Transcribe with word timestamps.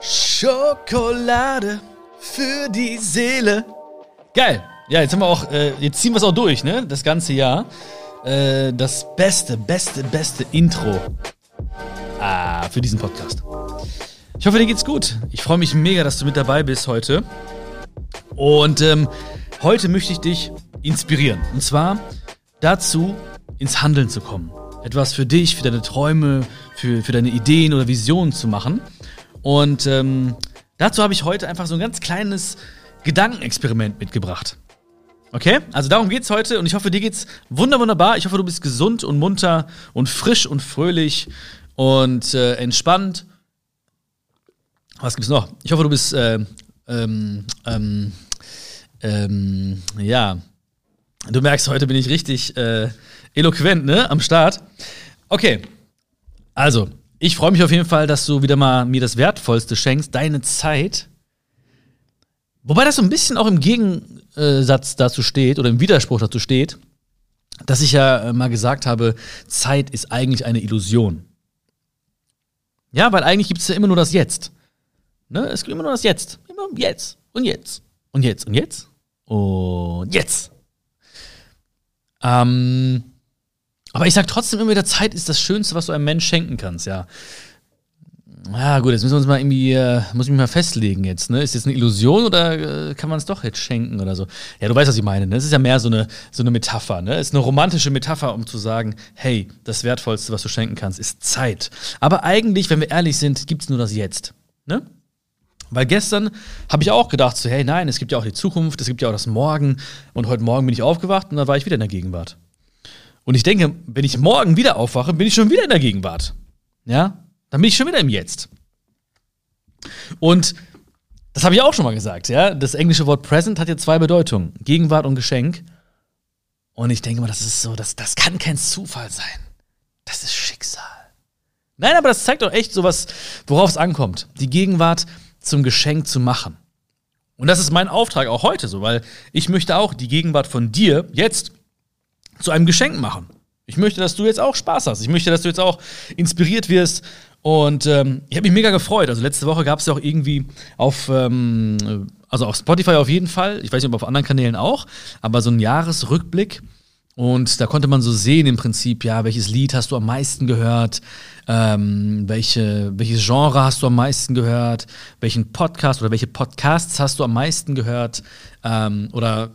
Schokolade 0.00 1.80
für 2.20 2.68
die 2.70 2.98
Seele. 2.98 3.64
Geil. 4.34 4.62
Ja, 4.88 5.00
jetzt 5.00 5.12
haben 5.12 5.20
wir 5.20 5.26
auch, 5.26 5.50
äh, 5.50 5.72
jetzt 5.80 6.00
ziehen 6.00 6.12
wir 6.12 6.18
es 6.18 6.22
auch 6.22 6.32
durch, 6.32 6.64
ne? 6.64 6.86
Das 6.86 7.02
ganze 7.02 7.32
Jahr. 7.32 7.66
Äh, 8.24 8.72
das 8.72 9.06
beste, 9.16 9.56
beste, 9.56 10.02
beste 10.04 10.46
Intro 10.52 10.98
ah, 12.20 12.68
für 12.68 12.80
diesen 12.80 12.98
Podcast. 12.98 13.42
Ich 14.38 14.46
hoffe, 14.46 14.58
dir 14.58 14.66
geht's 14.66 14.84
gut. 14.84 15.18
Ich 15.30 15.42
freue 15.42 15.58
mich 15.58 15.74
mega, 15.74 16.04
dass 16.04 16.18
du 16.18 16.24
mit 16.24 16.36
dabei 16.36 16.62
bist 16.62 16.86
heute. 16.86 17.24
Und 18.36 18.80
ähm, 18.80 19.08
heute 19.62 19.88
möchte 19.88 20.12
ich 20.12 20.18
dich 20.18 20.52
inspirieren. 20.82 21.40
Und 21.52 21.62
zwar 21.62 21.98
dazu, 22.60 23.14
ins 23.58 23.82
Handeln 23.82 24.08
zu 24.08 24.20
kommen. 24.20 24.52
Etwas 24.84 25.12
für 25.12 25.26
dich, 25.26 25.56
für 25.56 25.64
deine 25.64 25.82
Träume, 25.82 26.46
für, 26.76 27.02
für 27.02 27.12
deine 27.12 27.28
Ideen 27.28 27.74
oder 27.74 27.88
Visionen 27.88 28.32
zu 28.32 28.46
machen. 28.46 28.80
Und 29.48 29.86
ähm, 29.86 30.36
dazu 30.76 31.02
habe 31.02 31.14
ich 31.14 31.24
heute 31.24 31.48
einfach 31.48 31.66
so 31.66 31.72
ein 31.72 31.80
ganz 31.80 32.00
kleines 32.00 32.58
Gedankenexperiment 33.02 33.98
mitgebracht. 33.98 34.58
Okay? 35.32 35.60
Also 35.72 35.88
darum 35.88 36.10
geht's 36.10 36.28
heute 36.28 36.58
und 36.58 36.66
ich 36.66 36.74
hoffe, 36.74 36.90
dir 36.90 37.00
geht's 37.00 37.26
wunderbar. 37.48 38.18
Ich 38.18 38.26
hoffe, 38.26 38.36
du 38.36 38.44
bist 38.44 38.60
gesund 38.60 39.04
und 39.04 39.18
munter 39.18 39.66
und 39.94 40.10
frisch 40.10 40.44
und 40.44 40.60
fröhlich 40.60 41.28
und 41.76 42.34
äh, 42.34 42.56
entspannt. 42.56 43.24
Was 45.00 45.16
gibt's 45.16 45.30
noch? 45.30 45.48
Ich 45.62 45.72
hoffe, 45.72 45.84
du 45.84 45.88
bist 45.88 46.12
äh, 46.12 46.40
ähm, 46.86 47.46
ähm, 47.64 48.12
ähm, 49.00 49.82
ja. 49.96 50.36
Du 51.30 51.40
merkst, 51.40 51.68
heute 51.68 51.86
bin 51.86 51.96
ich 51.96 52.10
richtig 52.10 52.54
äh, 52.58 52.90
eloquent, 53.32 53.86
ne? 53.86 54.10
Am 54.10 54.20
Start. 54.20 54.60
Okay. 55.30 55.62
Also, 56.54 56.90
ich 57.18 57.36
freue 57.36 57.50
mich 57.50 57.62
auf 57.62 57.70
jeden 57.70 57.84
Fall, 57.84 58.06
dass 58.06 58.26
du 58.26 58.42
wieder 58.42 58.56
mal 58.56 58.84
mir 58.84 59.00
das 59.00 59.16
Wertvollste 59.16 59.76
schenkst, 59.76 60.14
deine 60.14 60.40
Zeit. 60.40 61.08
Wobei 62.62 62.84
das 62.84 62.96
so 62.96 63.02
ein 63.02 63.08
bisschen 63.08 63.36
auch 63.36 63.46
im 63.46 63.60
Gegensatz 63.60 64.96
dazu 64.96 65.22
steht 65.22 65.58
oder 65.58 65.68
im 65.68 65.80
Widerspruch 65.80 66.20
dazu 66.20 66.38
steht, 66.38 66.78
dass 67.66 67.80
ich 67.80 67.92
ja 67.92 68.32
mal 68.32 68.48
gesagt 68.48 68.86
habe, 68.86 69.14
Zeit 69.46 69.90
ist 69.90 70.12
eigentlich 70.12 70.46
eine 70.46 70.60
Illusion. 70.60 71.24
Ja, 72.92 73.12
weil 73.12 73.24
eigentlich 73.24 73.48
gibt 73.48 73.60
es 73.60 73.68
ja 73.68 73.74
immer 73.74 73.86
nur 73.86 73.96
das 73.96 74.12
Jetzt. 74.12 74.52
Ne? 75.28 75.46
Es 75.46 75.62
gibt 75.62 75.72
immer 75.72 75.82
nur 75.82 75.92
das 75.92 76.02
Jetzt. 76.02 76.38
Immer 76.48 76.68
jetzt 76.76 77.18
und 77.32 77.44
jetzt 77.44 77.82
und 78.12 78.22
jetzt 78.22 78.46
und 78.46 78.54
jetzt 78.54 78.88
und 79.24 80.14
jetzt. 80.14 80.50
Ähm, 82.22 83.07
aber 83.98 84.06
ich 84.06 84.14
sag 84.14 84.28
trotzdem 84.28 84.60
immer 84.60 84.70
wieder, 84.70 84.84
Zeit 84.84 85.12
ist 85.12 85.28
das 85.28 85.40
Schönste, 85.40 85.74
was 85.74 85.86
du 85.86 85.92
einem 85.92 86.04
Mensch 86.04 86.24
schenken 86.24 86.56
kannst, 86.56 86.86
ja. 86.86 87.08
Ja, 88.52 88.78
gut, 88.78 88.92
jetzt 88.92 89.02
müssen 89.02 89.14
wir 89.14 89.18
uns 89.18 89.26
mal 89.26 89.40
irgendwie, 89.40 89.72
äh, 89.72 90.02
muss 90.12 90.26
ich 90.26 90.30
mich 90.30 90.38
mal 90.38 90.46
festlegen 90.46 91.02
jetzt, 91.02 91.30
ne? 91.30 91.42
Ist 91.42 91.54
jetzt 91.56 91.66
eine 91.66 91.74
Illusion 91.74 92.24
oder 92.24 92.90
äh, 92.90 92.94
kann 92.94 93.10
man 93.10 93.18
es 93.18 93.24
doch 93.24 93.42
jetzt 93.42 93.58
schenken 93.58 93.98
oder 93.98 94.14
so? 94.14 94.28
Ja, 94.60 94.68
du 94.68 94.74
weißt, 94.76 94.88
was 94.88 94.96
ich 94.96 95.02
meine, 95.02 95.26
ne? 95.26 95.34
Das 95.34 95.44
ist 95.44 95.50
ja 95.50 95.58
mehr 95.58 95.80
so 95.80 95.88
eine, 95.88 96.06
so 96.30 96.44
eine 96.44 96.52
Metapher, 96.52 97.02
ne? 97.02 97.16
Es 97.16 97.30
ist 97.30 97.34
eine 97.34 97.42
romantische 97.42 97.90
Metapher, 97.90 98.32
um 98.34 98.46
zu 98.46 98.56
sagen, 98.56 98.94
hey, 99.14 99.48
das 99.64 99.82
Wertvollste, 99.82 100.32
was 100.32 100.42
du 100.42 100.48
schenken 100.48 100.76
kannst, 100.76 101.00
ist 101.00 101.24
Zeit. 101.24 101.70
Aber 101.98 102.22
eigentlich, 102.22 102.70
wenn 102.70 102.78
wir 102.78 102.92
ehrlich 102.92 103.16
sind, 103.16 103.48
gibt 103.48 103.62
es 103.62 103.68
nur 103.68 103.78
das 103.78 103.92
Jetzt, 103.92 104.32
ne? 104.66 104.82
Weil 105.70 105.86
gestern 105.86 106.30
habe 106.68 106.84
ich 106.84 106.92
auch 106.92 107.08
gedacht, 107.08 107.36
so, 107.36 107.48
hey, 107.48 107.64
nein, 107.64 107.88
es 107.88 107.98
gibt 107.98 108.12
ja 108.12 108.18
auch 108.18 108.24
die 108.24 108.32
Zukunft, 108.32 108.80
es 108.80 108.86
gibt 108.86 109.02
ja 109.02 109.08
auch 109.08 109.12
das 109.12 109.26
Morgen. 109.26 109.78
Und 110.14 110.28
heute 110.28 110.44
Morgen 110.44 110.66
bin 110.66 110.72
ich 110.72 110.82
aufgewacht 110.82 111.32
und 111.32 111.36
dann 111.36 111.48
war 111.48 111.56
ich 111.56 111.66
wieder 111.66 111.74
in 111.74 111.80
der 111.80 111.88
Gegenwart. 111.88 112.36
Und 113.28 113.34
ich 113.34 113.42
denke, 113.42 113.74
wenn 113.84 114.06
ich 114.06 114.16
morgen 114.16 114.56
wieder 114.56 114.76
aufwache, 114.76 115.12
bin 115.12 115.26
ich 115.26 115.34
schon 115.34 115.50
wieder 115.50 115.64
in 115.64 115.68
der 115.68 115.78
Gegenwart. 115.78 116.32
Ja? 116.86 117.26
Dann 117.50 117.60
bin 117.60 117.68
ich 117.68 117.76
schon 117.76 117.86
wieder 117.86 117.98
im 117.98 118.08
Jetzt. 118.08 118.48
Und 120.18 120.54
das 121.34 121.44
habe 121.44 121.54
ich 121.54 121.60
auch 121.60 121.74
schon 121.74 121.84
mal 121.84 121.92
gesagt, 121.94 122.30
ja. 122.30 122.54
Das 122.54 122.72
englische 122.72 123.04
Wort 123.04 123.22
present 123.22 123.58
hat 123.58 123.68
ja 123.68 123.76
zwei 123.76 123.98
Bedeutungen: 123.98 124.54
Gegenwart 124.64 125.04
und 125.04 125.14
Geschenk. 125.14 125.62
Und 126.72 126.88
ich 126.88 127.02
denke 127.02 127.20
mal, 127.20 127.26
das 127.26 127.42
ist 127.42 127.60
so, 127.60 127.76
das, 127.76 127.96
das 127.96 128.14
kann 128.14 128.38
kein 128.38 128.56
Zufall 128.56 129.10
sein. 129.10 129.26
Das 130.06 130.22
ist 130.22 130.32
Schicksal. 130.32 130.82
Nein, 131.76 131.96
aber 131.98 132.08
das 132.08 132.24
zeigt 132.24 132.40
doch 132.40 132.52
echt 132.52 132.72
so 132.72 132.82
was, 132.82 133.08
worauf 133.46 133.68
es 133.68 133.76
ankommt. 133.76 134.26
Die 134.40 134.48
Gegenwart 134.48 135.04
zum 135.38 135.62
Geschenk 135.62 136.06
zu 136.06 136.18
machen. 136.18 136.56
Und 137.36 137.48
das 137.48 137.58
ist 137.58 137.72
mein 137.72 137.88
Auftrag 137.88 138.28
auch 138.28 138.42
heute 138.42 138.68
so, 138.68 138.80
weil 138.80 139.02
ich 139.32 139.50
möchte 139.50 139.76
auch 139.76 139.92
die 139.92 140.08
Gegenwart 140.08 140.46
von 140.46 140.72
dir 140.72 141.06
jetzt 141.12 141.52
zu 142.40 142.50
einem 142.50 142.66
Geschenk 142.66 142.98
machen. 143.00 143.26
Ich 143.66 143.76
möchte, 143.76 144.00
dass 144.00 144.16
du 144.16 144.24
jetzt 144.24 144.40
auch 144.40 144.56
Spaß 144.56 144.86
hast. 144.86 145.02
Ich 145.02 145.08
möchte, 145.08 145.30
dass 145.30 145.42
du 145.42 145.48
jetzt 145.48 145.60
auch 145.60 145.78
inspiriert 146.16 146.68
wirst. 146.68 147.04
Und 147.42 147.86
ähm, 147.86 148.22
ich 148.28 148.36
habe 148.36 148.48
mich 148.48 148.54
mega 148.54 148.70
gefreut. 148.70 149.08
Also 149.08 149.22
letzte 149.22 149.46
Woche 149.46 149.64
gab 149.64 149.78
es 149.78 149.86
ja 149.86 149.92
auch 149.92 150.00
irgendwie 150.00 150.46
auf, 150.76 151.08
ähm, 151.08 152.06
also 152.28 152.46
auf 152.46 152.56
Spotify 152.56 152.92
auf 152.92 153.08
jeden 153.08 153.26
Fall, 153.26 153.60
ich 153.62 153.70
weiß 153.70 153.82
nicht, 153.82 153.88
ob 153.88 154.02
auf 154.02 154.08
anderen 154.08 154.26
Kanälen 154.26 154.56
auch, 154.56 154.86
aber 155.20 155.40
so 155.42 155.50
ein 155.50 155.60
Jahresrückblick 155.60 156.62
und 157.18 157.60
da 157.60 157.66
konnte 157.66 157.88
man 157.88 158.00
so 158.00 158.12
sehen 158.12 158.46
im 158.46 158.56
Prinzip, 158.56 159.04
ja, 159.04 159.24
welches 159.24 159.48
Lied 159.48 159.74
hast 159.74 159.90
du 159.90 159.96
am 159.96 160.06
meisten 160.06 160.46
gehört, 160.46 161.00
ähm, 161.48 162.28
welche, 162.28 162.92
welches 162.94 163.26
Genre 163.26 163.60
hast 163.60 163.82
du 163.82 163.88
am 163.88 163.96
meisten 163.96 164.36
gehört, 164.36 164.86
welchen 165.20 165.50
Podcast 165.50 166.00
oder 166.00 166.12
welche 166.12 166.28
Podcasts 166.28 167.00
hast 167.00 167.18
du 167.18 167.24
am 167.24 167.32
meisten 167.32 167.74
gehört 167.74 168.22
ähm, 168.62 169.08
oder 169.10 169.50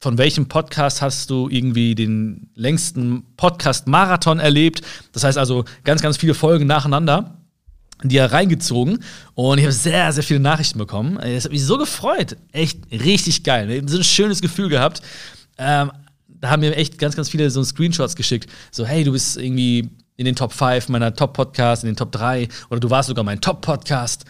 von 0.00 0.16
welchem 0.16 0.48
Podcast 0.48 1.02
hast 1.02 1.28
du 1.28 1.48
irgendwie 1.48 1.94
den 1.94 2.50
längsten 2.54 3.24
Podcast-Marathon 3.36 4.40
erlebt. 4.40 4.82
Das 5.12 5.24
heißt 5.24 5.36
also 5.36 5.64
ganz, 5.84 6.00
ganz 6.02 6.16
viele 6.16 6.34
Folgen 6.34 6.66
nacheinander 6.66 7.36
die 8.02 8.16
er 8.16 8.32
reingezogen 8.32 9.02
und 9.34 9.58
ich 9.58 9.64
habe 9.64 9.72
sehr, 9.72 10.10
sehr 10.12 10.22
viele 10.22 10.40
Nachrichten 10.40 10.78
bekommen. 10.78 11.18
Es 11.18 11.44
hat 11.44 11.52
mich 11.52 11.62
so 11.62 11.76
gefreut. 11.76 12.36
Echt 12.52 12.78
richtig 12.90 13.44
geil. 13.44 13.82
So 13.86 13.98
ein 13.98 14.04
schönes 14.04 14.40
Gefühl 14.40 14.68
gehabt. 14.68 15.02
Ähm, 15.58 15.92
da 16.28 16.50
haben 16.50 16.60
mir 16.60 16.74
echt 16.76 16.98
ganz, 16.98 17.16
ganz 17.16 17.28
viele 17.28 17.50
so 17.50 17.62
Screenshots 17.62 18.16
geschickt. 18.16 18.50
So, 18.70 18.86
hey, 18.86 19.04
du 19.04 19.12
bist 19.12 19.36
irgendwie 19.36 19.90
in 20.16 20.24
den 20.24 20.34
Top 20.34 20.52
5 20.52 20.88
meiner 20.88 21.14
Top-Podcasts, 21.14 21.84
in 21.84 21.90
den 21.90 21.96
Top 21.96 22.12
3 22.12 22.48
oder 22.70 22.80
du 22.80 22.88
warst 22.88 23.08
sogar 23.08 23.24
mein 23.24 23.40
Top-Podcast. 23.40 24.24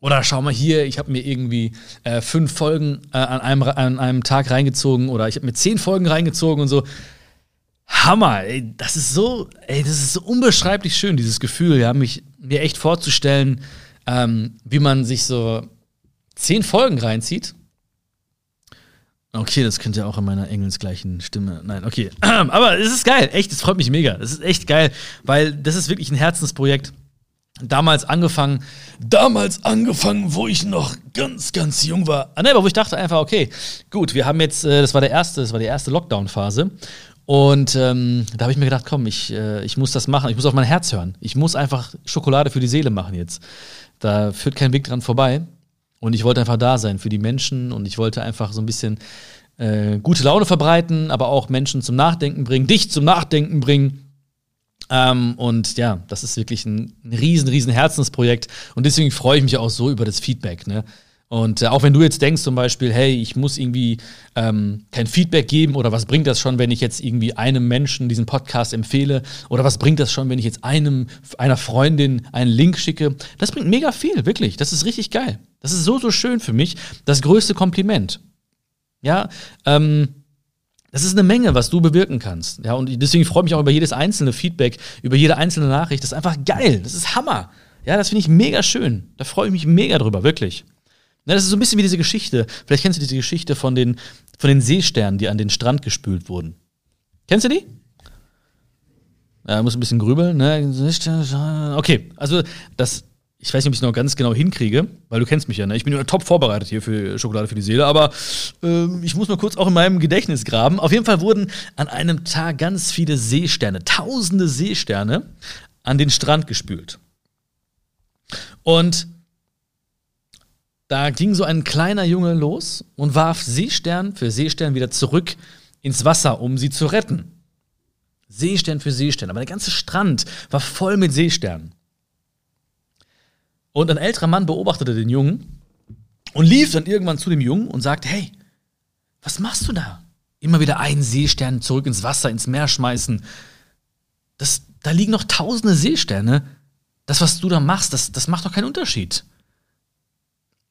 Oder 0.00 0.24
schau 0.24 0.40
mal 0.40 0.52
hier, 0.52 0.86
ich 0.86 0.98
habe 0.98 1.10
mir 1.10 1.24
irgendwie 1.24 1.72
äh, 2.04 2.20
fünf 2.20 2.52
Folgen 2.52 3.02
äh, 3.12 3.18
an, 3.18 3.40
einem, 3.40 3.62
an 3.62 3.98
einem 3.98 4.22
Tag 4.22 4.50
reingezogen 4.50 5.08
oder 5.10 5.28
ich 5.28 5.36
habe 5.36 5.46
mir 5.46 5.52
zehn 5.52 5.78
Folgen 5.78 6.06
reingezogen 6.06 6.62
und 6.62 6.68
so. 6.68 6.84
Hammer, 7.86 8.44
ey, 8.44 8.72
das 8.76 8.96
ist 8.96 9.12
so, 9.12 9.50
ey, 9.66 9.82
das 9.82 9.92
ist 9.92 10.14
so 10.14 10.22
unbeschreiblich 10.22 10.96
schön, 10.96 11.16
dieses 11.16 11.40
Gefühl, 11.40 11.78
ja, 11.78 11.92
mich 11.92 12.22
mir 12.38 12.60
echt 12.60 12.78
vorzustellen, 12.78 13.60
ähm, 14.06 14.56
wie 14.64 14.78
man 14.78 15.04
sich 15.04 15.24
so 15.24 15.66
zehn 16.34 16.62
Folgen 16.62 16.98
reinzieht 16.98 17.54
Okay, 19.32 19.62
das 19.62 19.78
könnte 19.78 20.00
ja 20.00 20.06
auch 20.06 20.18
in 20.18 20.24
meiner 20.24 20.48
engelsgleichen 20.48 21.20
Stimme. 21.20 21.60
Nein, 21.64 21.84
okay. 21.84 22.10
Aber 22.20 22.78
es 22.78 22.92
ist 22.92 23.04
geil, 23.04 23.30
echt, 23.32 23.52
es 23.52 23.60
freut 23.60 23.76
mich 23.76 23.90
mega. 23.90 24.16
Es 24.20 24.32
ist 24.32 24.42
echt 24.42 24.66
geil, 24.66 24.90
weil 25.22 25.52
das 25.52 25.76
ist 25.76 25.88
wirklich 25.88 26.10
ein 26.10 26.16
Herzensprojekt. 26.16 26.92
Damals 27.62 28.04
angefangen, 28.04 28.62
damals 29.00 29.64
angefangen, 29.64 30.34
wo 30.34 30.48
ich 30.48 30.64
noch 30.64 30.94
ganz, 31.14 31.52
ganz 31.52 31.84
jung 31.84 32.06
war. 32.06 32.30
Ah, 32.34 32.42
ne, 32.42 32.50
aber 32.50 32.62
wo 32.62 32.66
ich 32.66 32.72
dachte 32.72 32.96
einfach, 32.96 33.18
okay, 33.18 33.50
gut, 33.90 34.14
wir 34.14 34.26
haben 34.26 34.40
jetzt, 34.40 34.64
äh, 34.64 34.80
das 34.80 34.94
war 34.94 35.00
der 35.00 35.10
erste, 35.10 35.40
das 35.40 35.52
war 35.52 35.58
die 35.58 35.66
erste 35.66 35.90
Lockdown-Phase. 35.90 36.70
Und 37.26 37.76
ähm, 37.76 38.26
da 38.36 38.44
habe 38.44 38.52
ich 38.52 38.58
mir 38.58 38.64
gedacht, 38.64 38.84
komm, 38.88 39.06
ich, 39.06 39.32
äh, 39.32 39.64
ich 39.64 39.76
muss 39.76 39.92
das 39.92 40.08
machen, 40.08 40.30
ich 40.30 40.36
muss 40.36 40.46
auf 40.46 40.54
mein 40.54 40.64
Herz 40.64 40.92
hören. 40.92 41.16
Ich 41.20 41.36
muss 41.36 41.54
einfach 41.54 41.94
Schokolade 42.04 42.50
für 42.50 42.60
die 42.60 42.66
Seele 42.66 42.90
machen 42.90 43.14
jetzt. 43.14 43.42
Da 44.00 44.32
führt 44.32 44.56
kein 44.56 44.72
Weg 44.72 44.84
dran 44.84 45.00
vorbei. 45.00 45.42
Und 46.00 46.14
ich 46.14 46.24
wollte 46.24 46.40
einfach 46.40 46.56
da 46.56 46.78
sein 46.78 46.98
für 46.98 47.10
die 47.10 47.18
Menschen 47.18 47.72
und 47.72 47.86
ich 47.86 47.98
wollte 47.98 48.22
einfach 48.22 48.52
so 48.52 48.60
ein 48.60 48.66
bisschen 48.66 48.98
äh, 49.58 49.98
gute 49.98 50.24
Laune 50.24 50.46
verbreiten, 50.46 51.10
aber 51.10 51.28
auch 51.28 51.50
Menschen 51.50 51.82
zum 51.82 51.94
Nachdenken 51.94 52.44
bringen, 52.44 52.66
dich 52.66 52.90
zum 52.90 53.04
Nachdenken 53.04 53.60
bringen. 53.60 54.09
Ähm, 54.90 55.34
und 55.36 55.78
ja, 55.78 56.02
das 56.08 56.24
ist 56.24 56.36
wirklich 56.36 56.66
ein, 56.66 56.92
riesen, 57.04 57.48
riesen 57.48 57.72
Herzensprojekt. 57.72 58.48
Und 58.74 58.84
deswegen 58.84 59.10
freue 59.10 59.38
ich 59.38 59.44
mich 59.44 59.56
auch 59.56 59.70
so 59.70 59.90
über 59.90 60.04
das 60.04 60.18
Feedback. 60.20 60.66
Ne? 60.66 60.84
Und 61.28 61.62
äh, 61.62 61.68
auch 61.68 61.84
wenn 61.84 61.92
du 61.92 62.02
jetzt 62.02 62.20
denkst 62.22 62.42
zum 62.42 62.56
Beispiel, 62.56 62.92
hey, 62.92 63.14
ich 63.14 63.36
muss 63.36 63.56
irgendwie 63.56 63.98
ähm, 64.34 64.86
kein 64.90 65.06
Feedback 65.06 65.46
geben 65.46 65.76
oder 65.76 65.92
was 65.92 66.06
bringt 66.06 66.26
das 66.26 66.40
schon, 66.40 66.58
wenn 66.58 66.72
ich 66.72 66.80
jetzt 66.80 67.00
irgendwie 67.00 67.34
einem 67.34 67.68
Menschen 67.68 68.08
diesen 68.08 68.26
Podcast 68.26 68.74
empfehle 68.74 69.22
oder 69.48 69.62
was 69.62 69.78
bringt 69.78 70.00
das 70.00 70.12
schon, 70.12 70.28
wenn 70.28 70.40
ich 70.40 70.44
jetzt 70.44 70.64
einem, 70.64 71.06
einer 71.38 71.56
Freundin 71.56 72.26
einen 72.32 72.50
Link 72.50 72.78
schicke, 72.78 73.14
das 73.38 73.52
bringt 73.52 73.68
mega 73.68 73.92
viel, 73.92 74.26
wirklich. 74.26 74.56
Das 74.56 74.72
ist 74.72 74.84
richtig 74.84 75.10
geil. 75.10 75.38
Das 75.60 75.70
ist 75.70 75.84
so, 75.84 76.00
so 76.00 76.10
schön 76.10 76.40
für 76.40 76.52
mich. 76.52 76.76
Das 77.04 77.22
größte 77.22 77.54
Kompliment. 77.54 78.18
Ja, 79.00 79.28
ähm, 79.66 80.19
das 80.90 81.04
ist 81.04 81.12
eine 81.12 81.22
Menge, 81.22 81.54
was 81.54 81.70
du 81.70 81.80
bewirken 81.80 82.18
kannst. 82.18 82.64
Ja, 82.64 82.74
und 82.74 83.00
deswegen 83.00 83.24
freue 83.24 83.42
ich 83.42 83.44
mich 83.44 83.54
auch 83.54 83.60
über 83.60 83.70
jedes 83.70 83.92
einzelne 83.92 84.32
Feedback, 84.32 84.78
über 85.02 85.16
jede 85.16 85.36
einzelne 85.36 85.68
Nachricht. 85.68 86.02
Das 86.02 86.10
ist 86.10 86.16
einfach 86.16 86.36
geil. 86.44 86.80
Das 86.82 86.94
ist 86.94 87.14
Hammer. 87.14 87.50
Ja, 87.84 87.96
das 87.96 88.08
finde 88.08 88.20
ich 88.20 88.28
mega 88.28 88.62
schön. 88.62 89.12
Da 89.16 89.24
freue 89.24 89.46
ich 89.46 89.52
mich 89.52 89.66
mega 89.66 89.98
drüber, 89.98 90.22
wirklich. 90.22 90.64
Ja, 91.26 91.34
das 91.34 91.44
ist 91.44 91.50
so 91.50 91.56
ein 91.56 91.60
bisschen 91.60 91.78
wie 91.78 91.82
diese 91.82 91.98
Geschichte. 91.98 92.46
Vielleicht 92.66 92.82
kennst 92.82 92.98
du 92.98 93.02
diese 93.02 93.16
Geschichte 93.16 93.54
von 93.54 93.74
den, 93.74 93.96
von 94.38 94.48
den 94.48 94.60
Seesternen, 94.60 95.18
die 95.18 95.28
an 95.28 95.38
den 95.38 95.50
Strand 95.50 95.82
gespült 95.82 96.28
wurden. 96.28 96.56
Kennst 97.28 97.44
du 97.44 97.48
die? 97.48 97.64
Ja, 99.46 99.62
muss 99.62 99.76
ein 99.76 99.80
bisschen 99.80 99.98
grübeln. 99.98 100.36
Ne? 100.36 101.74
Okay, 101.76 102.10
also 102.16 102.42
das 102.76 103.04
ich 103.42 103.54
weiß 103.54 103.64
nicht, 103.64 103.68
ob 103.68 103.72
ich 103.72 103.78
es 103.78 103.82
noch 103.82 103.92
ganz 103.92 104.16
genau 104.16 104.34
hinkriege, 104.34 104.86
weil 105.08 105.18
du 105.18 105.24
kennst 105.24 105.48
mich 105.48 105.56
ja, 105.56 105.66
ne? 105.66 105.74
Ich 105.74 105.84
bin 105.84 105.94
ja 105.94 106.04
top 106.04 106.24
vorbereitet 106.24 106.68
hier 106.68 106.82
für 106.82 107.18
Schokolade 107.18 107.48
für 107.48 107.54
die 107.54 107.62
Seele, 107.62 107.86
aber 107.86 108.12
äh, 108.62 108.84
ich 109.02 109.16
muss 109.16 109.28
mal 109.28 109.38
kurz 109.38 109.56
auch 109.56 109.68
in 109.68 109.72
meinem 109.72 109.98
Gedächtnis 109.98 110.44
graben. 110.44 110.78
Auf 110.78 110.92
jeden 110.92 111.06
Fall 111.06 111.22
wurden 111.22 111.50
an 111.74 111.88
einem 111.88 112.24
Tag 112.24 112.58
ganz 112.58 112.92
viele 112.92 113.16
Seesterne, 113.16 113.82
tausende 113.82 114.46
Seesterne, 114.46 115.30
an 115.82 115.96
den 115.96 116.10
Strand 116.10 116.46
gespült. 116.48 116.98
Und 118.62 119.08
da 120.88 121.08
ging 121.08 121.34
so 121.34 121.44
ein 121.44 121.64
kleiner 121.64 122.04
Junge 122.04 122.34
los 122.34 122.84
und 122.94 123.14
warf 123.14 123.42
Seestern 123.42 124.14
für 124.14 124.30
Seestern 124.30 124.74
wieder 124.74 124.90
zurück 124.90 125.34
ins 125.80 126.04
Wasser, 126.04 126.42
um 126.42 126.58
sie 126.58 126.68
zu 126.68 126.86
retten. 126.86 127.32
Seestern 128.28 128.80
für 128.80 128.92
Seestern. 128.92 129.30
Aber 129.30 129.40
der 129.40 129.46
ganze 129.46 129.70
Strand 129.70 130.26
war 130.50 130.60
voll 130.60 130.98
mit 130.98 131.12
Seesternen. 131.12 131.74
Und 133.72 133.90
ein 133.90 133.96
älterer 133.96 134.26
Mann 134.26 134.46
beobachtete 134.46 134.94
den 134.94 135.08
Jungen 135.08 135.60
und 136.34 136.46
lief 136.46 136.72
dann 136.72 136.86
irgendwann 136.86 137.18
zu 137.18 137.30
dem 137.30 137.40
Jungen 137.40 137.68
und 137.68 137.80
sagte: 137.80 138.08
Hey, 138.08 138.32
was 139.22 139.38
machst 139.38 139.68
du 139.68 139.72
da? 139.72 140.02
Immer 140.40 140.60
wieder 140.60 140.80
einen 140.80 141.02
Seestern 141.02 141.60
zurück 141.60 141.86
ins 141.86 142.02
Wasser, 142.02 142.30
ins 142.30 142.46
Meer 142.46 142.66
schmeißen. 142.66 143.22
Das, 144.38 144.62
da 144.82 144.90
liegen 144.90 145.12
noch 145.12 145.24
tausende 145.24 145.74
Seesterne. 145.74 146.46
Das, 147.06 147.20
was 147.20 147.40
du 147.40 147.48
da 147.48 147.60
machst, 147.60 147.92
das, 147.92 148.12
das 148.12 148.28
macht 148.28 148.44
doch 148.44 148.52
keinen 148.52 148.64
Unterschied. 148.64 149.24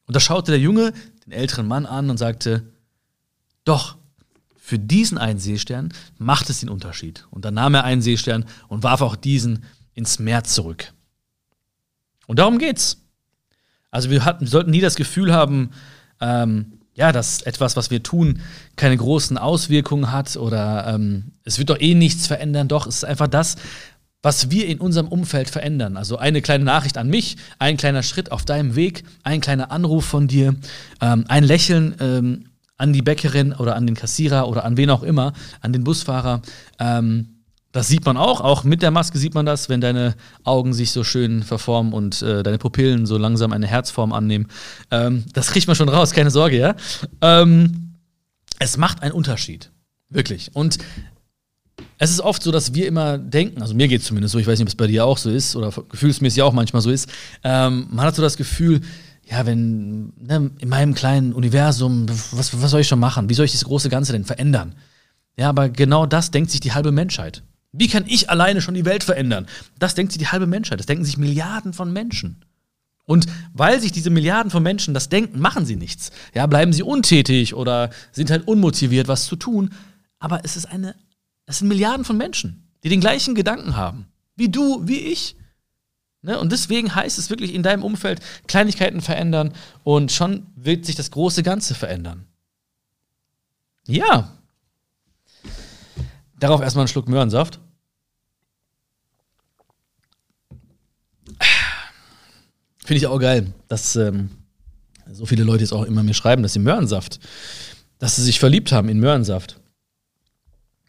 Und 0.06 0.16
da 0.16 0.20
schaute 0.20 0.50
der 0.50 0.60
Junge 0.60 0.92
den 1.24 1.32
älteren 1.32 1.68
Mann 1.68 1.86
an 1.86 2.10
und 2.10 2.18
sagte: 2.18 2.72
Doch, 3.64 3.96
für 4.56 4.78
diesen 4.78 5.18
einen 5.18 5.38
Seestern 5.38 5.92
macht 6.18 6.50
es 6.50 6.60
den 6.60 6.68
Unterschied. 6.68 7.26
Und 7.30 7.44
dann 7.44 7.54
nahm 7.54 7.74
er 7.74 7.84
einen 7.84 8.02
Seestern 8.02 8.44
und 8.68 8.82
warf 8.82 9.00
auch 9.00 9.16
diesen 9.16 9.64
ins 9.94 10.18
Meer 10.18 10.44
zurück. 10.44 10.92
Und 12.30 12.38
darum 12.38 12.58
geht's. 12.58 12.98
Also 13.90 14.08
wir, 14.08 14.24
hatten, 14.24 14.42
wir 14.42 14.50
sollten 14.50 14.70
nie 14.70 14.80
das 14.80 14.94
Gefühl 14.94 15.32
haben, 15.32 15.70
ähm, 16.20 16.78
ja, 16.94 17.10
dass 17.10 17.42
etwas, 17.42 17.74
was 17.74 17.90
wir 17.90 18.04
tun, 18.04 18.40
keine 18.76 18.96
großen 18.96 19.36
Auswirkungen 19.36 20.12
hat 20.12 20.36
oder 20.36 20.86
ähm, 20.94 21.32
es 21.42 21.58
wird 21.58 21.70
doch 21.70 21.80
eh 21.80 21.96
nichts 21.96 22.28
verändern. 22.28 22.68
Doch, 22.68 22.86
es 22.86 22.98
ist 22.98 23.04
einfach 23.04 23.26
das, 23.26 23.56
was 24.22 24.48
wir 24.48 24.68
in 24.68 24.78
unserem 24.78 25.08
Umfeld 25.08 25.50
verändern. 25.50 25.96
Also 25.96 26.18
eine 26.18 26.40
kleine 26.40 26.62
Nachricht 26.62 26.98
an 26.98 27.08
mich, 27.08 27.36
ein 27.58 27.76
kleiner 27.76 28.04
Schritt 28.04 28.30
auf 28.30 28.44
deinem 28.44 28.76
Weg, 28.76 29.02
ein 29.24 29.40
kleiner 29.40 29.72
Anruf 29.72 30.04
von 30.04 30.28
dir, 30.28 30.54
ähm, 31.00 31.24
ein 31.26 31.42
Lächeln 31.42 31.96
ähm, 31.98 32.44
an 32.76 32.92
die 32.92 33.02
Bäckerin 33.02 33.54
oder 33.54 33.74
an 33.74 33.88
den 33.88 33.96
Kassierer 33.96 34.46
oder 34.46 34.64
an 34.64 34.76
wen 34.76 34.90
auch 34.90 35.02
immer, 35.02 35.32
an 35.62 35.72
den 35.72 35.82
Busfahrer. 35.82 36.42
Ähm, 36.78 37.39
das 37.72 37.86
sieht 37.86 38.04
man 38.04 38.16
auch, 38.16 38.40
auch 38.40 38.64
mit 38.64 38.82
der 38.82 38.90
Maske 38.90 39.18
sieht 39.18 39.34
man 39.34 39.46
das, 39.46 39.68
wenn 39.68 39.80
deine 39.80 40.16
Augen 40.42 40.72
sich 40.72 40.90
so 40.90 41.04
schön 41.04 41.42
verformen 41.42 41.92
und 41.92 42.20
äh, 42.22 42.42
deine 42.42 42.58
Pupillen 42.58 43.06
so 43.06 43.16
langsam 43.16 43.52
eine 43.52 43.66
Herzform 43.66 44.12
annehmen. 44.12 44.48
Ähm, 44.90 45.24
das 45.32 45.52
kriegt 45.52 45.66
man 45.68 45.76
schon 45.76 45.88
raus, 45.88 46.10
keine 46.10 46.30
Sorge, 46.30 46.58
ja. 46.58 46.74
Ähm, 47.20 47.94
es 48.58 48.76
macht 48.76 49.02
einen 49.02 49.12
Unterschied, 49.12 49.70
wirklich. 50.08 50.50
Und 50.54 50.78
es 51.98 52.10
ist 52.10 52.20
oft 52.20 52.42
so, 52.42 52.50
dass 52.50 52.74
wir 52.74 52.88
immer 52.88 53.18
denken, 53.18 53.62
also 53.62 53.74
mir 53.74 53.86
geht 53.86 54.00
es 54.00 54.06
zumindest 54.06 54.32
so, 54.32 54.38
ich 54.38 54.46
weiß 54.46 54.58
nicht, 54.58 54.66
ob 54.66 54.68
es 54.68 54.74
bei 54.74 54.86
dir 54.86 55.04
auch 55.04 55.18
so 55.18 55.30
ist 55.30 55.54
oder 55.54 55.70
gefühlsmäßig 55.70 56.42
auch 56.42 56.52
manchmal 56.52 56.82
so 56.82 56.90
ist, 56.90 57.08
ähm, 57.44 57.86
man 57.90 58.06
hat 58.06 58.16
so 58.16 58.22
das 58.22 58.36
Gefühl, 58.36 58.80
ja, 59.30 59.46
wenn 59.46 60.12
ne, 60.16 60.50
in 60.58 60.68
meinem 60.68 60.94
kleinen 60.94 61.32
Universum, 61.32 62.06
was, 62.32 62.60
was 62.60 62.70
soll 62.70 62.80
ich 62.80 62.88
schon 62.88 62.98
machen? 62.98 63.28
Wie 63.28 63.34
soll 63.34 63.44
ich 63.44 63.52
das 63.52 63.64
große 63.64 63.88
Ganze 63.88 64.12
denn 64.12 64.24
verändern? 64.24 64.74
Ja, 65.36 65.48
aber 65.48 65.68
genau 65.68 66.04
das 66.04 66.32
denkt 66.32 66.50
sich 66.50 66.60
die 66.60 66.72
halbe 66.72 66.90
Menschheit. 66.90 67.44
Wie 67.72 67.88
kann 67.88 68.04
ich 68.06 68.30
alleine 68.30 68.60
schon 68.60 68.74
die 68.74 68.84
Welt 68.84 69.04
verändern? 69.04 69.46
Das 69.78 69.94
denkt 69.94 70.12
sich 70.12 70.18
die 70.18 70.28
halbe 70.28 70.46
Menschheit. 70.46 70.80
Das 70.80 70.86
denken 70.86 71.04
sich 71.04 71.18
Milliarden 71.18 71.72
von 71.72 71.92
Menschen. 71.92 72.44
Und 73.06 73.26
weil 73.52 73.80
sich 73.80 73.92
diese 73.92 74.10
Milliarden 74.10 74.50
von 74.50 74.62
Menschen 74.62 74.94
das 74.94 75.08
denken, 75.08 75.40
machen 75.40 75.66
sie 75.66 75.76
nichts. 75.76 76.10
Ja, 76.34 76.46
bleiben 76.46 76.72
sie 76.72 76.82
untätig 76.82 77.54
oder 77.54 77.90
sind 78.12 78.30
halt 78.30 78.46
unmotiviert, 78.46 79.08
was 79.08 79.26
zu 79.26 79.36
tun. 79.36 79.70
Aber 80.18 80.44
es 80.44 80.56
ist 80.56 80.66
eine, 80.66 80.94
es 81.46 81.58
sind 81.58 81.68
Milliarden 81.68 82.04
von 82.04 82.16
Menschen, 82.16 82.68
die 82.84 82.88
den 82.88 83.00
gleichen 83.00 83.34
Gedanken 83.34 83.76
haben. 83.76 84.06
Wie 84.36 84.48
du, 84.48 84.86
wie 84.86 84.98
ich. 84.98 85.36
Ne? 86.22 86.38
Und 86.38 86.52
deswegen 86.52 86.94
heißt 86.94 87.18
es 87.18 87.30
wirklich 87.30 87.54
in 87.54 87.62
deinem 87.62 87.82
Umfeld 87.82 88.20
Kleinigkeiten 88.46 89.00
verändern 89.00 89.54
und 89.82 90.12
schon 90.12 90.46
wird 90.54 90.86
sich 90.86 90.96
das 90.96 91.10
große 91.10 91.42
Ganze 91.42 91.74
verändern. 91.74 92.26
Ja. 93.86 94.36
Darauf 96.40 96.60
erstmal 96.60 96.82
einen 96.82 96.88
Schluck 96.88 97.08
Möhrensaft. 97.08 97.60
Finde 102.84 102.98
ich 102.98 103.06
auch 103.06 103.20
geil, 103.20 103.52
dass 103.68 103.94
ähm, 103.94 104.30
so 105.12 105.26
viele 105.26 105.44
Leute 105.44 105.62
jetzt 105.62 105.72
auch 105.72 105.84
immer 105.84 106.02
mir 106.02 106.14
schreiben, 106.14 106.42
dass 106.42 106.54
sie 106.54 106.58
Möhrensaft, 106.58 107.20
dass 107.98 108.16
sie 108.16 108.24
sich 108.24 108.40
verliebt 108.40 108.72
haben 108.72 108.88
in 108.88 108.98
Möhrensaft. 108.98 109.60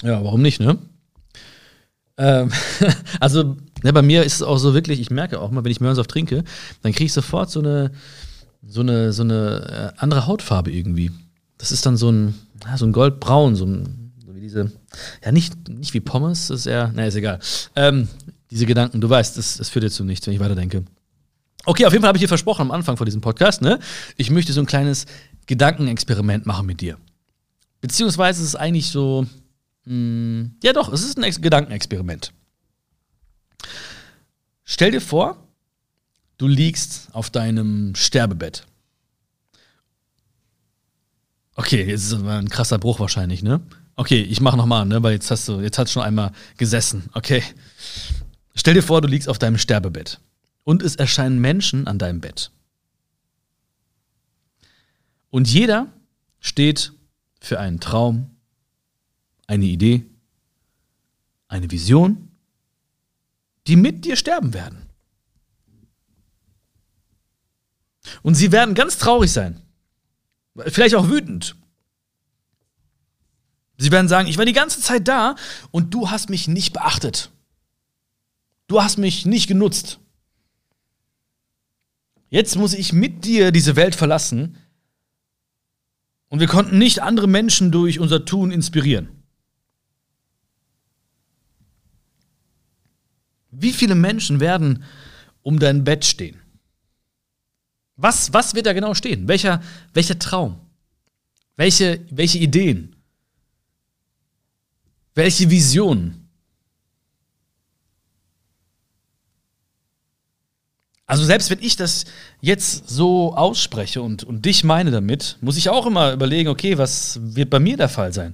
Ja, 0.02 0.24
warum 0.24 0.42
nicht, 0.42 0.60
ne? 0.60 0.80
Ähm, 2.18 2.52
also 3.20 3.56
Ne, 3.84 3.94
bei 3.94 4.02
mir 4.02 4.24
ist 4.24 4.36
es 4.36 4.44
auch 4.44 4.58
so 4.58 4.74
wirklich, 4.74 5.00
ich 5.00 5.10
merke 5.10 5.40
auch 5.40 5.52
mal, 5.52 5.64
wenn 5.64 5.72
ich 5.72 5.82
Möhrensaft 5.82 6.12
trinke, 6.12 6.44
dann 6.84 6.92
kriege 6.92 7.06
ich 7.06 7.14
sofort 7.14 7.50
so 7.50 7.60
eine, 7.60 7.92
so 8.66 8.82
eine, 8.82 9.12
so 9.12 9.24
eine 9.24 9.94
äh, 9.96 10.00
andere 10.00 10.28
Hautfarbe 10.28 10.72
irgendwie. 10.72 11.12
Das 11.58 11.72
ist 11.72 11.86
dann 11.86 11.98
so 11.98 12.12
ein, 12.12 12.36
so 12.76 12.86
ein 12.86 12.92
Goldbraun, 12.92 13.56
so, 13.56 13.66
ein, 13.66 14.01
diese, 14.52 14.72
ja, 15.24 15.32
nicht, 15.32 15.70
nicht 15.70 15.94
wie 15.94 16.02
Pommes, 16.02 16.48
das 16.48 16.62
ist 16.62 16.66
eher, 16.66 16.90
naja, 16.90 17.08
ist 17.08 17.16
egal. 17.16 17.40
Ähm, 17.76 18.08
diese 18.50 18.66
Gedanken, 18.66 19.00
du 19.00 19.10
weißt, 19.10 19.38
das, 19.38 19.58
das 19.58 19.70
führt 19.70 19.84
jetzt 19.84 19.96
zu 19.96 20.04
nichts, 20.04 20.28
wenn 20.28 20.34
ich 20.34 20.40
weiterdenke. 20.40 20.84
Okay, 21.66 21.86
auf 21.86 21.94
jeden 21.94 22.02
Fall 22.02 22.10
habe 22.10 22.18
ich 22.18 22.24
dir 22.24 22.28
versprochen 22.28 22.64
am 22.64 22.72
Anfang 22.72 22.98
von 22.98 23.06
diesem 23.06 23.22
Podcast, 23.22 23.62
ne? 23.62 23.80
Ich 24.18 24.30
möchte 24.30 24.52
so 24.52 24.60
ein 24.60 24.66
kleines 24.66 25.06
Gedankenexperiment 25.46 26.46
machen 26.46 26.66
mit 26.66 26.82
dir. 26.82 26.98
Beziehungsweise 27.80 28.42
ist 28.42 28.50
es 28.50 28.56
eigentlich 28.56 28.90
so, 28.90 29.26
mh, 29.86 29.92
hm, 29.94 30.56
ja 30.64 30.74
doch, 30.74 30.92
es 30.92 31.04
ist 31.04 31.18
ein 31.18 31.24
Ex 31.24 31.40
Gedankenexperiment. 31.40 32.34
Stell 34.66 34.92
dir 34.92 35.02
vor, 35.02 35.38
du 36.38 36.48
liegst 36.48 37.10
auf 37.14 37.30
deinem 37.30 37.96
Sterbebett. 37.96 38.66
Okay, 41.56 41.84
jetzt 41.84 42.06
ist 42.06 42.14
aber 42.14 42.38
ein 42.38 42.50
krasser 42.50 42.80
Bruch 42.80 43.00
wahrscheinlich, 43.00 43.44
ne? 43.44 43.62
Okay, 43.96 44.22
ich 44.22 44.42
mache 44.42 44.58
nochmal, 44.58 44.86
ne? 44.86 45.02
Weil 45.04 45.14
jetzt 45.14 45.30
hast 45.32 45.48
du, 45.48 45.60
jetzt 45.60 45.78
hast 45.78 45.92
schon 45.92 46.04
einmal 46.04 46.32
gesessen. 46.58 47.10
Okay. 47.14 47.44
Stell 48.56 48.74
dir 48.74 48.84
vor, 48.84 49.02
du 49.02 49.08
liegst 49.08 49.30
auf 49.30 49.40
deinem 49.40 49.58
Sterbebett 49.58 50.20
und 50.64 50.82
es 50.82 50.96
erscheinen 50.96 51.40
Menschen 51.40 51.88
an 51.88 51.98
deinem 51.98 52.22
Bett. 52.22 52.52
Und 55.30 55.48
jeder 55.48 55.88
steht 56.40 56.94
für 57.40 57.60
einen 57.60 57.80
Traum, 57.80 58.32
eine 59.48 59.66
Idee, 59.66 60.06
eine 61.48 61.72
Vision 61.72 62.32
die 63.68 63.76
mit 63.76 64.06
dir 64.06 64.16
sterben 64.16 64.54
werden. 64.54 64.90
Und 68.24 68.36
sie 68.36 68.52
werden 68.52 68.76
ganz 68.76 68.98
traurig 68.98 69.32
sein. 69.32 69.62
Vielleicht 70.68 70.96
auch 70.96 71.10
wütend. 71.10 71.56
Sie 73.82 73.92
werden 73.92 74.08
sagen, 74.08 74.28
ich 74.28 74.38
war 74.38 74.46
die 74.46 74.54
ganze 74.54 74.80
Zeit 74.80 75.08
da 75.08 75.36
und 75.72 75.92
du 75.92 76.12
hast 76.12 76.30
mich 76.30 76.48
nicht 76.48 76.72
beachtet. 76.72 77.32
Du 78.68 78.84
hast 78.84 79.00
mich 79.00 79.26
nicht 79.26 79.48
genutzt. 79.48 80.00
Jetzt 82.30 82.58
muss 82.58 82.76
ich 82.76 82.94
mit 82.94 83.26
dir 83.26 83.52
diese 83.52 83.76
Welt 83.76 83.96
verlassen 83.96 84.56
und 86.30 86.40
wir 86.40 86.46
konnten 86.46 86.78
nicht 86.78 87.02
andere 87.02 87.26
Menschen 87.26 87.72
durch 87.72 88.00
unser 88.00 88.24
Tun 88.24 88.52
inspirieren. 88.52 89.10
Wie 93.50 93.74
viele 93.74 93.96
Menschen 93.96 94.40
werden 94.40 94.84
um 95.42 95.58
dein 95.58 95.84
Bett 95.84 96.06
stehen? 96.06 96.40
Was, 97.96 98.32
was 98.32 98.54
wird 98.54 98.68
da 98.68 98.74
genau 98.74 98.94
stehen? 98.94 99.28
Welcher, 99.28 99.64
welcher 99.94 100.20
Traum? 100.20 100.60
Welche, 101.56 102.06
welche 102.12 102.38
Ideen? 102.38 102.96
Welche 105.14 105.50
Visionen? 105.50 106.30
Also 111.06 111.26
selbst 111.26 111.50
wenn 111.50 111.60
ich 111.62 111.76
das 111.76 112.06
jetzt 112.40 112.88
so 112.90 113.36
ausspreche 113.36 114.02
und, 114.02 114.24
und 114.24 114.46
dich 114.46 114.64
meine 114.64 114.92
damit, 114.92 115.38
muss 115.42 115.58
ich 115.58 115.68
auch 115.68 115.86
immer 115.86 116.14
überlegen, 116.14 116.48
okay, 116.48 116.78
was 116.78 117.20
wird 117.22 117.50
bei 117.50 117.60
mir 117.60 117.76
der 117.76 117.90
Fall 117.90 118.14
sein? 118.14 118.34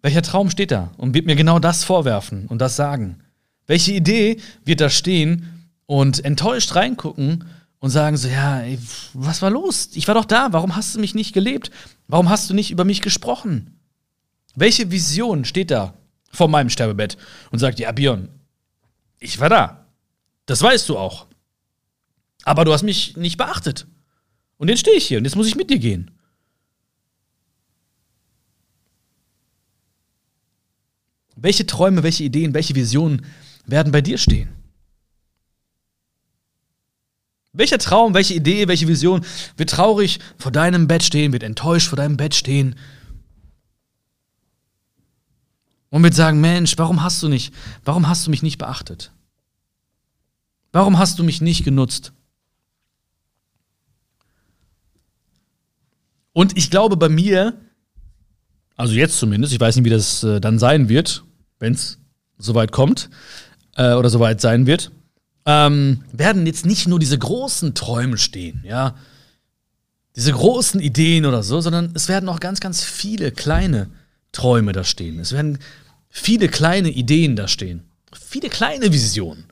Welcher 0.00 0.22
Traum 0.22 0.48
steht 0.48 0.70
da 0.70 0.92
und 0.96 1.14
wird 1.14 1.26
mir 1.26 1.34
genau 1.34 1.58
das 1.58 1.82
vorwerfen 1.82 2.46
und 2.46 2.60
das 2.60 2.76
sagen? 2.76 3.18
Welche 3.66 3.92
Idee 3.92 4.36
wird 4.64 4.80
da 4.80 4.90
stehen 4.90 5.68
und 5.86 6.24
enttäuscht 6.24 6.76
reingucken 6.76 7.46
und 7.80 7.90
sagen 7.90 8.16
so, 8.16 8.28
ja, 8.28 8.60
ey, 8.60 8.78
was 9.12 9.42
war 9.42 9.50
los? 9.50 9.90
Ich 9.94 10.06
war 10.06 10.14
doch 10.14 10.24
da, 10.24 10.52
warum 10.52 10.76
hast 10.76 10.94
du 10.94 11.00
mich 11.00 11.16
nicht 11.16 11.32
gelebt? 11.32 11.72
Warum 12.06 12.28
hast 12.28 12.48
du 12.48 12.54
nicht 12.54 12.70
über 12.70 12.84
mich 12.84 13.00
gesprochen? 13.00 13.81
Welche 14.54 14.90
Vision 14.90 15.44
steht 15.44 15.70
da 15.70 15.94
vor 16.30 16.48
meinem 16.48 16.70
Sterbebett 16.70 17.16
und 17.50 17.58
sagt, 17.58 17.78
ja, 17.78 17.92
Björn, 17.92 18.28
ich 19.18 19.38
war 19.40 19.48
da. 19.48 19.86
Das 20.46 20.62
weißt 20.62 20.88
du 20.88 20.98
auch. 20.98 21.26
Aber 22.44 22.64
du 22.64 22.72
hast 22.72 22.82
mich 22.82 23.16
nicht 23.16 23.36
beachtet. 23.36 23.86
Und 24.56 24.68
jetzt 24.68 24.80
stehe 24.80 24.96
ich 24.96 25.06
hier 25.06 25.18
und 25.18 25.24
jetzt 25.24 25.36
muss 25.36 25.46
ich 25.46 25.56
mit 25.56 25.70
dir 25.70 25.78
gehen. 25.78 26.10
Welche 31.36 31.66
Träume, 31.66 32.02
welche 32.02 32.24
Ideen, 32.24 32.54
welche 32.54 32.74
Visionen 32.74 33.26
werden 33.66 33.90
bei 33.90 34.00
dir 34.00 34.18
stehen? 34.18 34.50
Welcher 37.52 37.78
Traum, 37.78 38.14
welche 38.14 38.34
Idee, 38.34 38.68
welche 38.68 38.88
Vision 38.88 39.24
wird 39.56 39.70
traurig 39.70 40.20
vor 40.38 40.52
deinem 40.52 40.88
Bett 40.88 41.02
stehen, 41.02 41.32
wird 41.32 41.42
enttäuscht 41.42 41.88
vor 41.88 41.96
deinem 41.96 42.16
Bett 42.16 42.34
stehen 42.34 42.76
und 45.92 46.02
wird 46.02 46.14
sagen, 46.14 46.40
Mensch, 46.40 46.78
warum 46.78 47.02
hast 47.02 47.22
du 47.22 47.28
nicht, 47.28 47.52
warum 47.84 48.08
hast 48.08 48.26
du 48.26 48.30
mich 48.30 48.42
nicht 48.42 48.56
beachtet? 48.56 49.12
Warum 50.72 50.98
hast 50.98 51.18
du 51.18 51.22
mich 51.22 51.42
nicht 51.42 51.64
genutzt? 51.64 52.12
Und 56.32 56.56
ich 56.56 56.70
glaube 56.70 56.96
bei 56.96 57.10
mir, 57.10 57.60
also 58.74 58.94
jetzt 58.94 59.18
zumindest, 59.18 59.52
ich 59.52 59.60
weiß 59.60 59.76
nicht, 59.76 59.84
wie 59.84 59.90
das 59.90 60.24
äh, 60.24 60.40
dann 60.40 60.58
sein 60.58 60.88
wird, 60.88 61.24
wenn 61.58 61.74
es 61.74 61.98
soweit 62.38 62.72
kommt 62.72 63.10
äh, 63.76 63.92
oder 63.92 64.08
soweit 64.08 64.40
sein 64.40 64.66
wird, 64.66 64.92
ähm, 65.44 66.04
werden 66.10 66.46
jetzt 66.46 66.64
nicht 66.64 66.88
nur 66.88 67.00
diese 67.00 67.18
großen 67.18 67.74
Träume 67.74 68.16
stehen, 68.16 68.62
ja, 68.64 68.94
diese 70.16 70.32
großen 70.32 70.80
Ideen 70.80 71.26
oder 71.26 71.42
so, 71.42 71.60
sondern 71.60 71.90
es 71.92 72.08
werden 72.08 72.30
auch 72.30 72.40
ganz, 72.40 72.60
ganz 72.60 72.82
viele 72.82 73.30
kleine 73.30 73.90
Träume 74.32 74.72
da 74.72 74.84
stehen. 74.84 75.18
Es 75.18 75.32
werden 75.32 75.58
viele 76.12 76.48
kleine 76.48 76.90
Ideen 76.90 77.34
da 77.34 77.48
stehen, 77.48 77.82
viele 78.12 78.48
kleine 78.48 78.92
Visionen. 78.92 79.46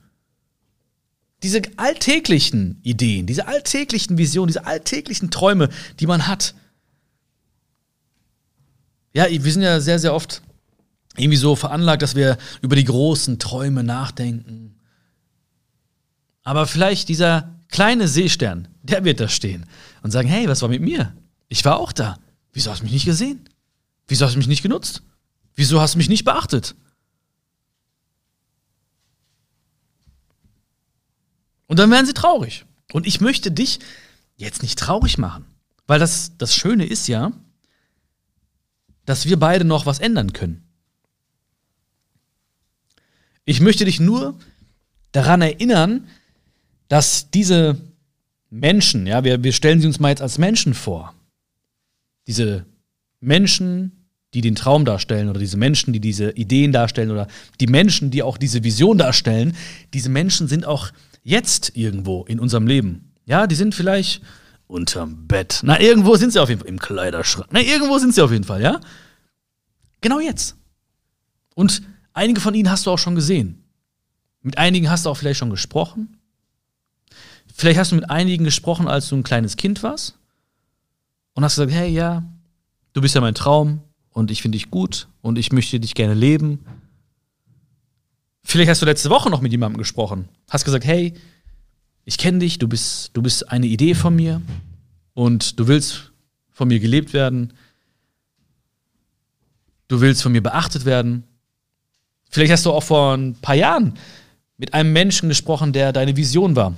Diese 1.43 1.63
alltäglichen 1.77 2.79
Ideen, 2.85 3.27
diese 3.27 3.49
alltäglichen 3.49 4.17
Visionen, 4.17 4.49
diese 4.49 4.67
alltäglichen 4.67 5.33
Träume, 5.33 5.71
die 5.99 6.07
man 6.07 6.29
hat. 6.29 6.55
Ja, 9.13 9.27
wir 9.29 9.53
sind 9.53 9.63
ja 9.63 9.81
sehr, 9.81 9.99
sehr 9.99 10.15
oft 10.15 10.43
irgendwie 11.17 11.39
so 11.39 11.57
veranlagt, 11.57 12.03
dass 12.03 12.15
wir 12.15 12.39
über 12.63 12.77
die 12.77 12.85
großen 12.85 13.41
Träume 13.41 13.83
nachdenken 13.83 14.77
aber 16.43 16.67
vielleicht 16.67 17.09
dieser 17.09 17.55
kleine 17.69 18.09
Seestern, 18.09 18.69
der 18.83 19.05
wird 19.05 19.21
da 19.21 19.29
stehen 19.29 19.67
und 20.03 20.11
sagen, 20.11 20.29
hey, 20.29 20.49
was 20.49 20.63
war 20.63 20.69
mit 20.69 20.83
mir? 20.83 21.15
Ich 21.49 21.65
war 21.65 21.79
auch 21.79 21.93
da. 21.93 22.19
Wieso 22.53 22.71
hast 22.71 22.81
du 22.81 22.85
mich 22.85 22.93
nicht 22.93 23.05
gesehen? 23.05 23.49
Wieso 24.09 24.25
hast 24.25 24.35
du 24.35 24.39
mich 24.39 24.49
nicht 24.49 24.63
genutzt? 24.63 25.03
Wieso 25.61 25.79
hast 25.79 25.93
du 25.93 25.99
mich 25.99 26.09
nicht 26.09 26.25
beachtet? 26.25 26.75
Und 31.67 31.79
dann 31.79 31.91
werden 31.91 32.07
sie 32.07 32.15
traurig. 32.15 32.65
Und 32.95 33.07
ich 33.07 33.21
möchte 33.21 33.53
dich 33.53 33.79
jetzt 34.39 34.63
nicht 34.63 34.79
traurig 34.79 35.19
machen, 35.19 35.45
weil 35.87 35.99
das, 35.99 36.39
das 36.39 36.57
Schöne 36.57 36.87
ist 36.87 37.09
ja, 37.09 37.33
dass 39.05 39.27
wir 39.27 39.39
beide 39.39 39.67
noch 39.67 39.85
was 39.85 39.99
ändern 39.99 40.33
können. 40.33 40.67
Ich 43.45 43.61
möchte 43.61 43.85
dich 43.85 44.01
nur 44.01 44.39
daran 45.13 45.43
erinnern, 45.43 46.09
dass 46.89 47.31
diese 47.31 47.77
Menschen, 48.49 49.07
ja, 49.07 49.25
wir, 49.25 49.45
wir 49.45 49.53
stellen 49.53 49.83
sie 49.83 49.89
uns 49.89 50.01
mal 50.01 50.09
jetzt 50.09 50.23
als 50.23 50.39
Menschen 50.39 50.73
vor, 50.73 51.15
diese 52.27 52.65
Menschen, 53.21 54.00
die 54.35 54.41
den 54.41 54.55
Traum 54.55 54.85
darstellen 54.85 55.29
oder 55.29 55.41
diese 55.41 55.57
Menschen, 55.57 55.93
die 55.93 56.01
diese 56.01 56.31
Ideen 56.33 56.73
darstellen 56.73 57.11
oder 57.11 57.27
die 57.61 57.67
Menschen, 57.67 58.11
die 58.11 58.23
auch 58.23 58.39
diese 58.39 58.63
Vision 58.63 58.99
darstellen, 58.99 59.57
diese 59.93 60.09
Menschen 60.09 60.47
sind 60.47 60.65
auch 60.65 60.91
jetzt 61.23 61.77
irgendwo 61.77 62.25
in 62.25 62.39
unserem 62.39 62.67
Leben. 62.67 63.13
Ja, 63.27 63.47
die 63.47 63.57
sind 63.57 63.75
vielleicht 63.75 64.23
unterm 64.67 65.27
Bett. 65.27 65.61
Na, 65.63 65.81
irgendwo 65.81 66.17
sind 66.17 66.33
sie 66.33 66.41
auf 66.41 66.49
jeden 66.49 66.61
Fall. 66.61 66.69
Im 66.69 66.79
Kleiderschrank. 66.79 67.49
Na, 67.51 67.61
irgendwo 67.61 67.99
sind 67.99 68.15
sie 68.15 68.23
auf 68.23 68.31
jeden 68.31 68.45
Fall, 68.45 68.63
ja? 68.63 68.81
Genau 70.01 70.21
jetzt. 70.21 70.57
Und 71.55 71.83
einige 72.13 72.41
von 72.41 72.55
ihnen 72.55 72.71
hast 72.71 72.87
du 72.87 72.91
auch 72.91 72.99
schon 72.99 73.17
gesehen. 73.17 73.65
Mit 74.43 74.59
einigen 74.59 74.89
hast 74.91 75.05
du 75.05 75.11
auch 75.11 75.17
vielleicht 75.17 75.39
schon 75.39 75.51
gesprochen. 75.51 76.17
Vielleicht 77.53 77.79
hast 77.79 77.91
du 77.91 77.97
mit 77.97 78.09
einigen 78.09 78.45
gesprochen, 78.45 78.89
als 78.89 79.09
du 79.09 79.17
ein 79.17 79.25
kleines 79.25 79.57
Kind 79.57 79.83
warst 79.83 80.17
und 81.35 81.45
hast 81.45 81.57
gesagt, 81.57 81.73
hey, 81.73 81.91
ja, 81.91 82.23
du 82.93 83.01
bist 83.01 83.15
ja 83.15 83.21
mein 83.21 83.35
Traum 83.35 83.83
und 84.13 84.31
ich 84.31 84.43
finde 84.43 84.57
dich 84.57 84.71
gut 84.71 85.09
und 85.23 85.39
ich 85.39 85.53
möchte 85.53 85.81
dich 85.81 85.95
gerne 85.95 86.15
leben. 86.15 86.65
Vielleicht 88.43 88.71
hast 88.71 88.83
du 88.83 88.87
letzte 88.87 89.11
Woche 89.11 89.31
noch 89.31 89.41
mit 89.41 89.53
jemandem 89.53 89.79
gesprochen, 89.79 90.29
hast 90.49 90.65
gesagt, 90.65 90.85
hey, 90.85 91.15
ich 92.05 92.19
kenne 92.19 92.39
dich, 92.39 92.59
du 92.59 92.67
bist, 92.67 93.11
du 93.13 93.23
bist 93.23 93.49
eine 93.51 93.67
Idee 93.67 93.95
von 93.95 94.17
mir 94.17 94.43
und 95.15 95.59
du 95.61 95.69
willst 95.69 96.11
von 96.51 96.69
mir 96.69 96.81
gelebt 96.81 97.13
werden. 97.13 97.53
Du 99.89 100.01
willst 100.01 100.23
von 100.23 100.33
mir 100.33 100.43
beachtet 100.43 100.85
werden. 100.85 101.25
Vielleicht 102.29 102.53
hast 102.53 102.67
du 102.67 102.71
auch 102.71 102.83
vor 102.83 103.17
ein 103.17 103.35
paar 103.35 103.55
Jahren 103.55 103.95
mit 104.57 104.75
einem 104.75 104.93
Menschen 104.93 105.29
gesprochen, 105.29 105.73
der 105.73 105.93
deine 105.93 106.17
Vision 106.17 106.55
war. 106.55 106.77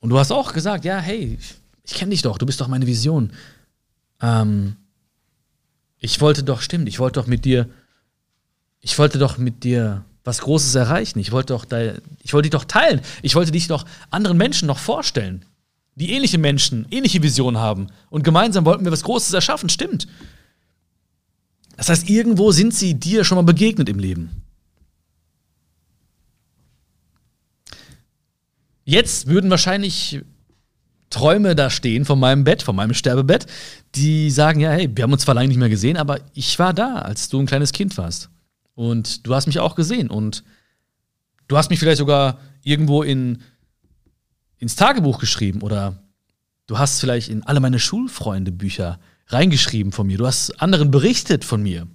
Und 0.00 0.10
du 0.10 0.18
hast 0.18 0.32
auch 0.32 0.52
gesagt, 0.52 0.84
ja, 0.84 0.98
hey, 0.98 1.38
ich 1.84 1.94
kenne 1.94 2.10
dich 2.10 2.22
doch, 2.22 2.38
du 2.38 2.46
bist 2.46 2.60
doch 2.60 2.68
meine 2.68 2.86
Vision. 2.86 3.32
Ähm, 4.20 4.76
ich 6.02 6.20
wollte 6.20 6.42
doch, 6.42 6.60
stimmt, 6.60 6.88
ich 6.88 6.98
wollte 6.98 7.20
doch 7.20 7.28
mit 7.28 7.44
dir, 7.44 7.70
ich 8.80 8.98
wollte 8.98 9.18
doch 9.18 9.38
mit 9.38 9.62
dir 9.62 10.04
was 10.24 10.40
Großes 10.40 10.74
erreichen. 10.74 11.20
Ich 11.20 11.30
wollte 11.30 11.52
doch, 11.52 11.64
ich 12.22 12.32
wollte 12.32 12.48
dich 12.48 12.58
doch 12.58 12.64
teilen. 12.64 13.00
Ich 13.22 13.34
wollte 13.36 13.52
dich 13.52 13.68
doch 13.68 13.86
anderen 14.10 14.36
Menschen 14.36 14.66
noch 14.66 14.78
vorstellen, 14.78 15.44
die 15.94 16.10
ähnliche 16.12 16.38
Menschen, 16.38 16.86
ähnliche 16.90 17.22
Visionen 17.22 17.60
haben. 17.60 17.86
Und 18.10 18.24
gemeinsam 18.24 18.64
wollten 18.64 18.84
wir 18.84 18.92
was 18.92 19.04
Großes 19.04 19.32
erschaffen, 19.32 19.68
stimmt. 19.68 20.08
Das 21.76 21.88
heißt, 21.88 22.10
irgendwo 22.10 22.50
sind 22.50 22.74
sie 22.74 22.94
dir 22.94 23.24
schon 23.24 23.36
mal 23.36 23.42
begegnet 23.42 23.88
im 23.88 24.00
Leben. 24.00 24.42
Jetzt 28.84 29.28
würden 29.28 29.50
wahrscheinlich 29.50 30.20
Träume 31.12 31.54
da 31.54 31.70
stehen 31.70 32.04
von 32.04 32.18
meinem 32.18 32.42
Bett, 32.42 32.62
von 32.62 32.74
meinem 32.74 32.94
Sterbebett, 32.94 33.46
die 33.94 34.30
sagen, 34.30 34.60
ja, 34.60 34.70
hey, 34.70 34.90
wir 34.92 35.04
haben 35.04 35.12
uns 35.12 35.22
zwar 35.22 35.34
lange 35.34 35.48
nicht 35.48 35.58
mehr 35.58 35.68
gesehen, 35.68 35.96
aber 35.96 36.20
ich 36.34 36.58
war 36.58 36.72
da, 36.72 36.96
als 36.96 37.28
du 37.28 37.38
ein 37.38 37.46
kleines 37.46 37.72
Kind 37.72 37.96
warst. 37.98 38.30
Und 38.74 39.26
du 39.26 39.34
hast 39.34 39.46
mich 39.46 39.60
auch 39.60 39.74
gesehen. 39.74 40.08
Und 40.08 40.42
du 41.48 41.56
hast 41.58 41.68
mich 41.68 41.78
vielleicht 41.78 41.98
sogar 41.98 42.38
irgendwo 42.64 43.02
in, 43.02 43.42
ins 44.56 44.74
Tagebuch 44.74 45.18
geschrieben 45.18 45.60
oder 45.60 46.02
du 46.66 46.78
hast 46.78 47.00
vielleicht 47.00 47.28
in 47.28 47.42
alle 47.42 47.60
meine 47.60 47.78
Schulfreunde-Bücher 47.78 48.98
reingeschrieben 49.26 49.92
von 49.92 50.06
mir. 50.06 50.16
Du 50.16 50.26
hast 50.26 50.62
anderen 50.62 50.90
berichtet 50.90 51.44
von 51.44 51.62
mir. 51.62 51.86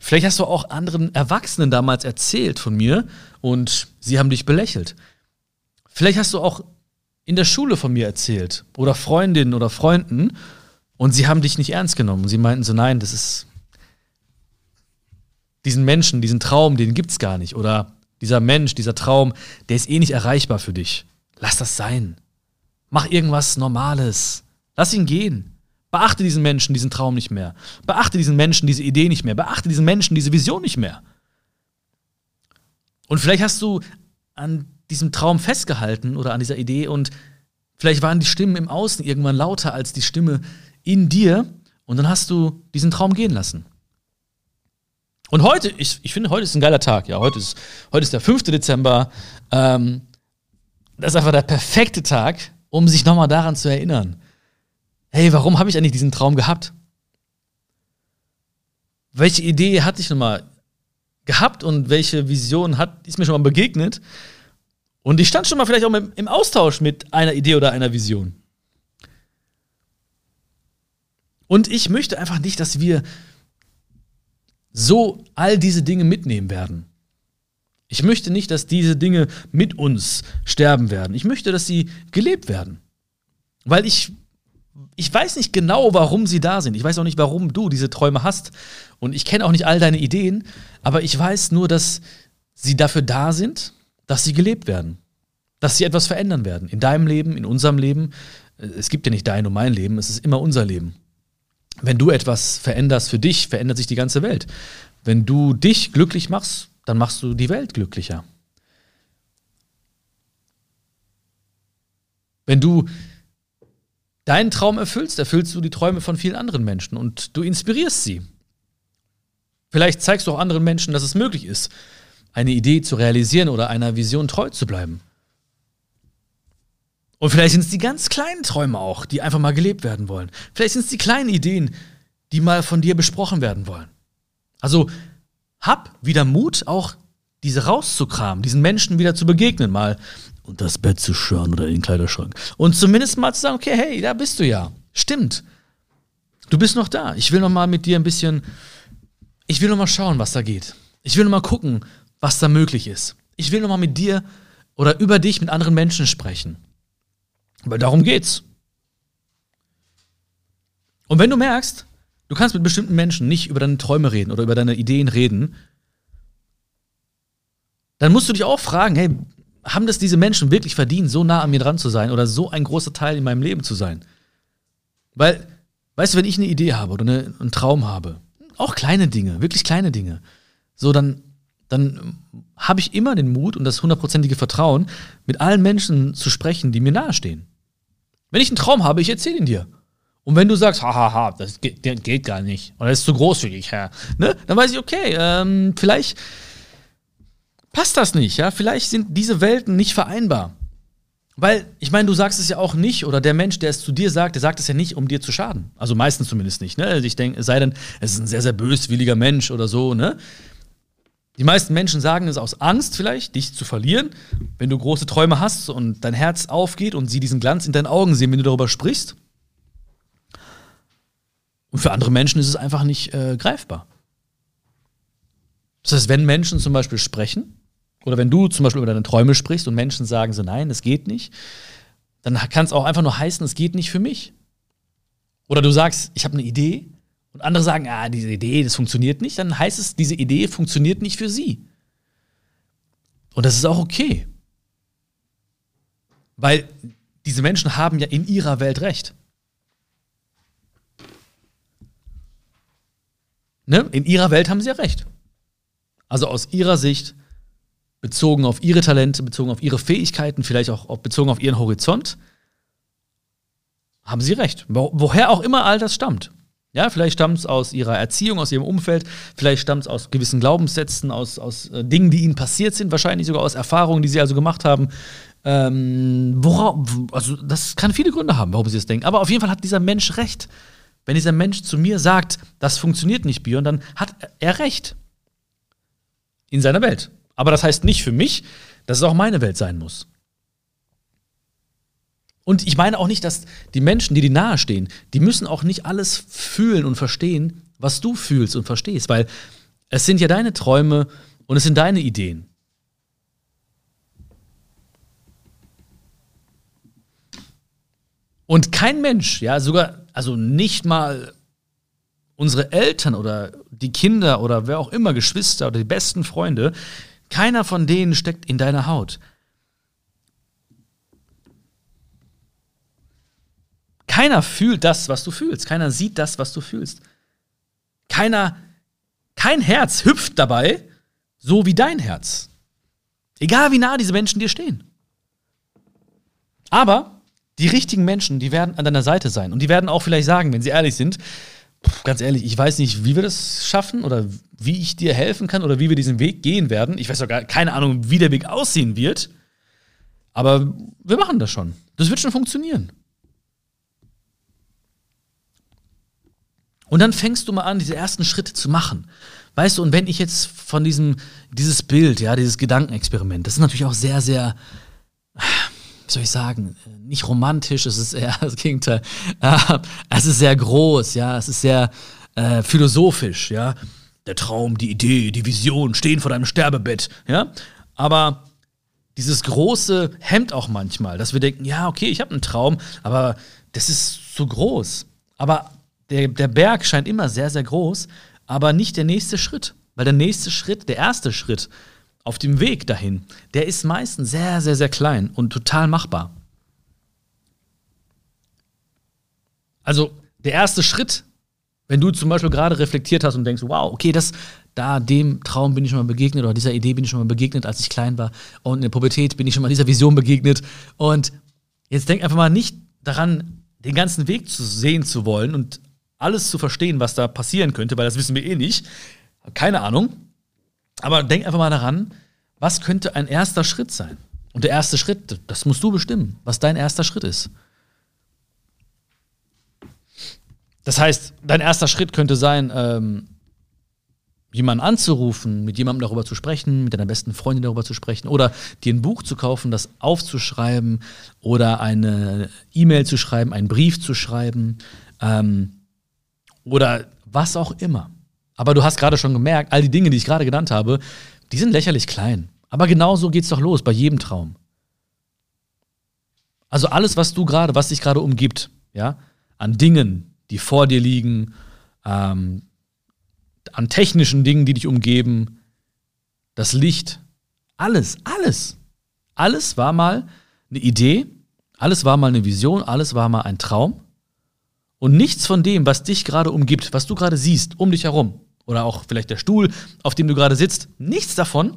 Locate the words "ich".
45.76-46.00, 46.02-46.12, 55.70-55.76, 60.00-60.10, 65.20-65.28, 71.68-71.90, 77.88-78.02, 81.14-81.24, 83.84-84.10, 84.96-85.12, 86.76-86.82, 89.14-89.26, 91.02-91.16, 147.14-147.32, 149.46-149.60, 151.02-151.16, 153.36-153.52, 176.24-176.38, 182.80-182.94, 188.42-188.48, 189.00-189.10, 194.72-194.78, 201.80-201.90, 207.04-207.16, 236.14-236.24, 292.66-292.76, 342.44-342.56, 344.78-344.94, 346.98-347.08, 360.06-360.18, 366.22-366.30, 382.06-382.20, 405.84-405.90, 407.04-407.10, 407.80-407.90, 409.48-409.54, 450.16-450.24